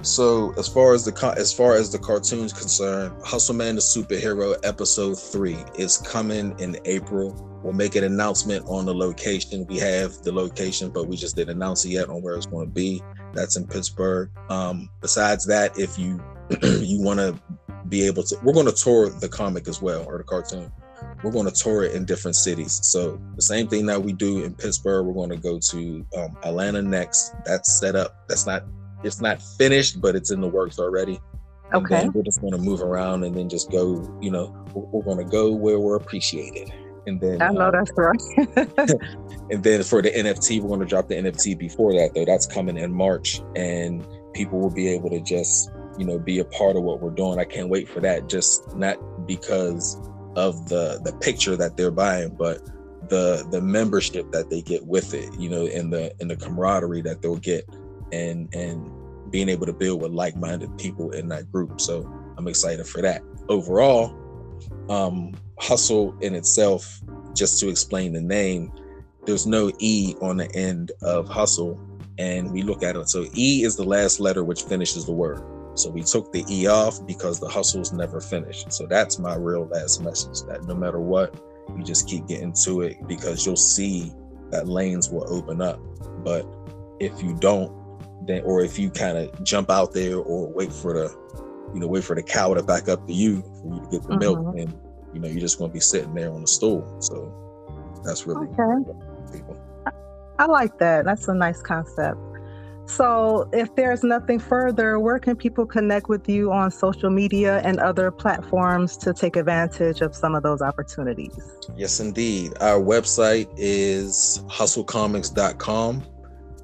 So 0.03 0.55
as 0.57 0.69
far 0.69 0.95
as 0.95 1.05
the 1.05 1.35
as 1.37 1.53
far 1.53 1.75
as 1.75 1.91
the 1.91 1.99
cartoons 1.99 2.53
concerned, 2.53 3.15
Hustle 3.25 3.55
Man 3.55 3.75
the 3.75 3.81
Superhero 3.81 4.57
episode 4.63 5.15
three 5.19 5.59
is 5.77 5.99
coming 5.99 6.55
in 6.61 6.79
April. 6.85 7.45
We'll 7.65 7.73
make 7.73 7.97
an 7.97 8.05
announcement 8.05 8.65
on 8.69 8.87
the 8.87 8.95
location. 8.95 9.67
We 9.67 9.79
have 9.79 10.13
the 10.23 10.31
location, 10.33 10.91
but 10.91 11.09
we 11.09 11.17
just 11.17 11.35
didn't 11.35 11.57
announce 11.57 11.85
it 11.85 11.91
yet 11.91 12.09
on 12.09 12.23
where 12.23 12.37
it's 12.37 12.47
going 12.47 12.69
to 12.69 12.73
be. 12.73 13.03
That's 13.35 13.57
in 13.57 13.67
Pittsburgh. 13.67 14.31
Um, 14.49 14.89
besides 15.01 15.45
that, 15.47 15.77
if 15.77 15.99
you 15.99 16.23
you 16.63 17.03
want 17.03 17.19
to 17.19 17.37
be 17.89 18.07
able 18.07 18.23
to, 18.23 18.37
we're 18.45 18.53
going 18.53 18.67
to 18.67 18.73
tour 18.73 19.11
the 19.11 19.29
comic 19.29 19.67
as 19.67 19.83
well 19.83 20.05
or 20.07 20.19
the 20.19 20.25
cartoon. 20.25 20.71
We're 21.25 21.33
going 21.33 21.51
to 21.51 21.53
tour 21.53 21.83
it 21.83 21.95
in 21.95 22.05
different 22.05 22.37
cities. 22.37 22.79
So 22.85 23.21
the 23.35 23.43
same 23.43 23.67
thing 23.67 23.87
that 23.87 24.01
we 24.01 24.13
do 24.13 24.45
in 24.45 24.55
Pittsburgh, 24.55 25.07
we're 25.07 25.15
going 25.15 25.31
to 25.31 25.37
go 25.37 25.59
to 25.59 26.07
um, 26.17 26.39
Atlanta 26.45 26.83
next. 26.83 27.35
That's 27.45 27.73
set 27.73 27.97
up. 27.97 28.29
That's 28.29 28.47
not 28.47 28.65
it's 29.03 29.21
not 29.21 29.41
finished, 29.43 30.01
but 30.01 30.17
it's 30.17 30.31
in 30.31 30.41
the 30.41 30.49
works 30.49 30.79
already. 30.79 31.21
And 31.71 31.85
Okay. 31.85 32.09
we're 32.09 32.23
just 32.23 32.41
going 32.41 32.53
to 32.53 32.59
move 32.59 32.81
around 32.81 33.25
and 33.25 33.35
then 33.35 33.49
just 33.49 33.71
go, 33.71 34.19
you 34.21 34.31
know, 34.31 34.55
we're, 34.73 34.85
we're 34.85 35.03
going 35.03 35.19
to 35.19 35.31
go 35.31 35.53
where 35.53 35.79
we're 35.79 35.97
appreciated. 35.97 36.73
And 37.07 37.21
then, 37.21 37.41
I 37.41 37.51
know 37.51 37.69
um, 37.69 37.73
that's 37.73 37.91
right. 37.97 38.21
and 39.51 39.63
then 39.63 39.83
for 39.83 40.03
the 40.03 40.11
NFT, 40.11 40.61
we're 40.61 40.69
going 40.69 40.81
to 40.81 40.87
drop 40.87 41.09
the 41.09 41.15
NFT 41.15 41.59
before 41.59 41.95
that, 41.95 42.15
though. 42.15 42.25
That's 42.25 42.47
coming 42.47 42.77
in 42.77 42.93
March, 42.93 43.41
and 43.57 44.07
people 44.35 44.61
will 44.61 44.71
be 44.71 44.89
able 44.89 45.09
to 45.11 45.21
just, 45.21 45.71
you 45.97 46.05
know, 46.05 46.19
be 46.19 46.39
a 46.41 46.45
part 46.45 46.77
of 46.77 46.83
what 46.83 47.01
we're 47.01 47.11
doing. 47.11 47.39
I 47.39 47.45
can't 47.45 47.71
wait 47.71 47.89
for 47.89 48.01
that. 48.01 48.29
Just 48.29 48.77
not 48.77 48.99
because 49.27 49.99
of 50.37 50.69
the 50.69 51.01
the 51.03 51.13
picture 51.21 51.57
that 51.57 51.77
they're 51.79 51.91
buying, 51.91 52.31
but 52.31 52.61
the 53.09 53.47
the 53.51 53.61
membership 53.61 54.31
that 54.33 54.51
they 54.51 54.61
get 54.61 54.87
with 54.87 55.15
it, 55.15 55.33
you 55.39 55.49
know, 55.49 55.67
and 55.67 55.91
the 55.91 56.13
and 56.21 56.31
the 56.31 56.37
camaraderie 56.37 57.03
that 57.03 57.23
they'll 57.23 57.37
get, 57.37 57.65
and 58.13 58.53
and 58.55 58.91
being 59.31 59.49
able 59.49 59.67
to 59.67 59.73
build 59.73 60.01
with 60.01 60.13
like-minded 60.13 60.77
people 60.79 61.11
in 61.11 61.29
that 61.29 61.51
group. 61.53 61.81
So 61.81 62.11
I'm 62.39 62.49
excited 62.49 62.87
for 62.87 63.03
that. 63.03 63.23
Overall, 63.49 64.17
um, 64.89 65.35
hustle 65.59 66.17
in 66.21 66.35
itself, 66.35 67.01
just 67.35 67.61
to 67.61 67.69
explain 67.69 68.13
the 68.15 68.23
name, 68.23 68.73
there's 69.27 69.47
no 69.47 69.71
E 69.81 70.15
on 70.23 70.39
the 70.39 70.51
end 70.57 70.93
of 71.03 71.29
hustle. 71.29 71.79
And 72.19 72.51
we 72.51 72.63
look 72.63 72.83
at 72.83 72.97
it. 72.97 73.09
So 73.09 73.27
E 73.37 73.65
is 73.65 73.77
the 73.77 73.85
last 73.85 74.19
letter 74.19 74.43
which 74.43 74.63
finishes 74.63 75.05
the 75.05 75.13
word. 75.13 75.43
So 75.75 75.91
we 75.91 76.03
took 76.03 76.33
the 76.33 76.45
E 76.51 76.67
off 76.67 77.07
because 77.07 77.39
the 77.39 77.49
hustle's 77.49 77.93
never 77.93 78.21
finished. 78.21 78.73
So 78.73 78.87
that's 78.87 79.19
my 79.19 79.37
real 79.37 79.67
last 79.67 80.03
message 80.03 80.43
that 80.49 80.65
no 80.65 80.75
matter 80.75 80.99
what, 80.99 81.39
you 81.77 81.85
just 81.85 82.09
keep 82.09 82.27
getting 82.27 82.53
to 82.65 82.81
it 82.81 82.97
because 83.07 83.47
you'll 83.47 83.57
see 83.57 84.13
that 84.51 84.67
lanes 84.67 85.11
will 85.11 85.33
open 85.33 85.61
up. 85.61 85.81
But 86.25 86.47
if 86.99 87.23
you 87.23 87.35
don't, 87.35 87.71
then 88.23 88.43
or 88.45 88.63
if 88.63 88.79
you 88.79 88.91
kind 88.91 89.17
of 89.17 89.45
jump 89.45 89.71
out 89.71 89.93
there 89.93 90.19
or 90.19 90.49
wait 90.53 90.73
for 90.73 90.93
the, 90.93 91.15
you 91.75 91.81
know, 91.81 91.87
wait 91.87 92.05
for 92.05 92.15
the 92.15 92.23
cow 92.23 92.55
to 92.55 92.63
back 92.63 92.89
up 92.89 93.07
to 93.07 93.13
you 93.13 93.43
for 93.43 93.75
you 93.75 93.81
to 93.81 93.89
get 93.91 94.03
the 94.03 94.09
mm-hmm. 94.09 94.19
milk, 94.19 94.57
and 94.57 94.75
you 95.15 95.21
know, 95.21 95.29
you're 95.29 95.41
just 95.41 95.59
gonna 95.59 95.73
be 95.73 95.81
sitting 95.81 96.15
there 96.15 96.33
on 96.33 96.43
the 96.43 96.49
stool. 96.49 96.85
So 97.01 97.33
that's 98.05 98.27
really 98.27 98.49
okay. 98.49 98.93
people. 99.33 99.57
I 100.39 100.47
like 100.47 100.79
that. 100.79 101.05
That's 101.05 101.27
a 101.29 101.35
nice 101.35 101.61
concept. 101.61 102.19
So, 102.89 103.51
if 103.53 103.75
there's 103.75 104.03
nothing 104.03 104.39
further, 104.39 104.99
where 104.99 105.19
can 105.19 105.37
people 105.37 105.67
connect 105.67 106.09
with 106.09 106.27
you 106.27 106.51
on 106.51 106.71
social 106.71 107.11
media 107.11 107.61
and 107.63 107.79
other 107.81 108.11
platforms 108.11 108.97
to 108.99 109.13
take 109.13 109.37
advantage 109.37 110.01
of 110.01 110.15
some 110.15 110.35
of 110.35 110.43
those 110.43 110.63
opportunities? 110.63 111.39
Yes, 111.77 112.01
indeed. 112.01 112.55
Our 112.63 112.81
website 112.81 113.51
is 113.59 114.43
hustlecomics.com. 114.47 116.03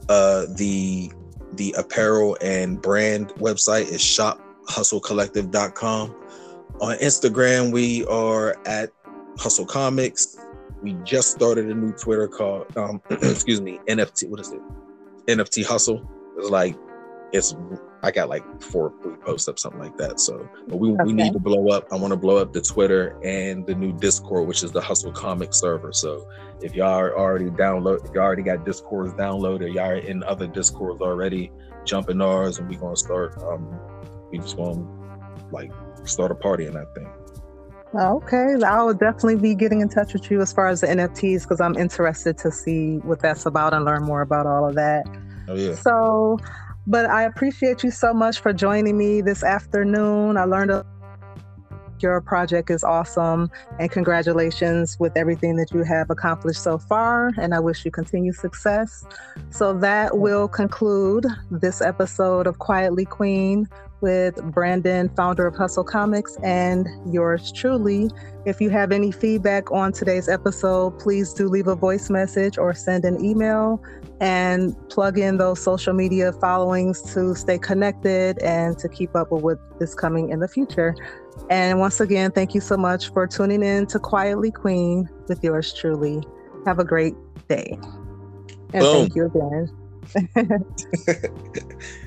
Uh, 0.09 0.47
the 0.57 1.13
the 1.57 1.75
apparel 1.79 2.37
and 2.41 2.81
brand 2.81 3.29
website 3.35 3.89
is 3.89 4.01
shophustlecollective.com. 4.01 6.15
On 6.81 6.97
Instagram, 6.99 7.73
we 7.73 8.05
are 8.07 8.57
at 8.67 8.91
Hustle 9.39 9.67
Comics. 9.67 10.37
We 10.83 10.95
just 11.05 11.31
started 11.31 11.71
a 11.71 11.75
new 11.75 11.93
Twitter 11.93 12.29
called, 12.29 12.77
um, 12.77 13.01
excuse 13.11 13.61
me, 13.61 13.81
NFT. 13.89 14.29
What 14.29 14.41
is 14.41 14.53
it? 14.53 14.61
NFT 15.27 15.65
Hustle. 15.65 16.09
It's 16.37 16.51
like 16.51 16.77
it's 17.33 17.55
I 18.05 18.11
got 18.11 18.29
like 18.29 18.45
four 18.61 18.91
posts 19.25 19.49
up, 19.49 19.59
something 19.59 19.81
like 19.81 19.97
that. 19.97 20.21
So 20.21 20.47
we, 20.69 20.93
okay. 20.93 21.05
we 21.05 21.13
need 21.15 21.33
to 21.33 21.39
blow 21.39 21.69
up. 21.69 21.89
I 21.91 21.97
want 21.97 22.13
to 22.13 22.19
blow 22.19 22.37
up 22.37 22.53
the 22.53 22.61
Twitter 22.61 23.19
and 23.25 23.67
the 23.67 23.75
new 23.75 23.93
Discord, 23.95 24.47
which 24.47 24.63
is 24.63 24.73
the 24.73 24.81
Hustle 24.83 25.11
Comic 25.11 25.55
server. 25.55 25.91
So 25.93 26.29
if 26.61 26.75
y'all 26.75 26.93
are 26.93 27.17
already 27.17 27.47
download, 27.47 28.05
if 28.05 28.15
y'all 28.15 28.25
already 28.25 28.43
got 28.43 28.67
Discords 28.67 29.15
downloaded, 29.15 29.73
y'all 29.73 29.91
are 29.91 29.95
in 29.97 30.23
other 30.25 30.47
Discords 30.47 31.01
already, 31.01 31.51
jump 31.87 32.11
in 32.11 32.21
ours, 32.21 32.59
and 32.59 32.69
we're 32.69 32.79
gonna 32.79 32.95
start. 32.95 33.39
Um, 33.43 33.75
we 34.31 34.39
just 34.39 34.59
wanna 34.59 34.87
like 35.51 35.73
start 36.05 36.31
a 36.31 36.35
party 36.35 36.67
in 36.67 36.75
that 36.75 36.95
thing. 36.95 37.11
Okay, 37.95 38.57
I 38.67 38.83
will 38.83 38.93
definitely 38.93 39.37
be 39.37 39.55
getting 39.55 39.81
in 39.81 39.89
touch 39.89 40.13
with 40.13 40.31
you 40.31 40.43
as 40.43 40.53
far 40.53 40.67
as 40.67 40.83
the 40.83 40.89
NFTs 40.89 41.45
because 41.45 41.61
I'm 41.61 41.77
interested 41.77 42.37
to 42.39 42.51
see 42.51 42.99
what 42.99 43.21
that's 43.21 43.47
about 43.47 43.73
and 43.73 43.87
learn 43.87 44.03
more 44.03 44.21
about 44.21 44.47
all 44.47 44.69
of 44.69 44.75
that. 44.75 45.07
Oh 45.49 45.55
yeah. 45.55 45.75
So, 45.75 46.39
but 46.87 47.07
I 47.07 47.23
appreciate 47.25 47.83
you 47.83 47.91
so 47.91 48.13
much 48.13 48.41
for 48.41 48.53
joining 48.53 48.97
me 48.99 49.21
this 49.21 49.43
afternoon. 49.43 50.37
I 50.37 50.45
learned 50.45 50.71
a 50.71 50.87
your 52.01 52.21
project 52.21 52.71
is 52.71 52.85
awesome 52.85 53.51
and 53.79 53.91
congratulations 53.91 54.99
with 55.01 55.17
everything 55.17 55.57
that 55.57 55.73
you 55.73 55.83
have 55.85 56.11
accomplished 56.11 56.63
so 56.63 56.77
far 56.77 57.31
and 57.39 57.55
i 57.55 57.61
wish 57.61 57.85
you 57.85 57.91
continued 57.91 58.35
success 58.35 59.05
so 59.49 59.73
that 59.73 60.19
will 60.19 60.47
conclude 60.47 61.25
this 61.51 61.81
episode 61.81 62.47
of 62.47 62.59
quietly 62.59 63.05
queen 63.07 63.67
with 64.05 64.35
Brandon, 64.53 65.09
founder 65.17 65.47
of 65.47 65.57
Hustle 65.57 65.83
Comics, 65.83 66.37
and 66.43 66.87
yours 67.11 67.51
truly. 67.51 68.11
If 68.45 68.61
you 68.61 68.69
have 68.69 68.93
any 68.93 69.11
feedback 69.11 69.73
on 69.73 69.93
today's 69.93 70.29
episode, 70.29 70.99
please 70.99 71.33
do 71.33 71.49
leave 71.49 71.69
a 71.69 71.75
voice 71.75 72.11
message 72.11 72.59
or 72.59 72.75
send 72.75 73.07
an 73.07 73.25
email 73.25 73.83
and 74.21 74.75
plug 74.89 75.19
in 75.19 75.39
those 75.39 75.61
social 75.61 75.93
media 75.93 76.33
followings 76.33 77.03
to 77.15 77.35
stay 77.35 77.59
connected 77.59 78.39
and 78.39 78.79
to 78.79 78.89
keep 78.89 79.15
up 79.17 79.31
with 79.31 79.43
what 79.43 79.59
is 79.81 79.95
coming 79.95 80.31
in 80.31 80.41
the 80.41 80.49
future. 80.49 80.95
And 81.51 81.79
once 81.81 82.01
again, 82.01 82.31
thank 82.31 82.55
you 82.55 82.61
so 82.61 82.77
much 82.77 83.13
for 83.13 83.27
tuning 83.27 83.63
in 83.63 83.87
to 83.89 83.99
Quietly 83.99 84.51
Queen 84.51 85.09
with 85.29 85.43
yours 85.43 85.75
truly. 85.75 86.23
Have 86.65 86.79
a 86.79 86.85
great 86.85 87.15
day. 87.49 87.79
And 88.73 88.83
Boom. 88.83 89.11
thank 89.11 89.15
you 89.15 89.27
again. 89.27 89.71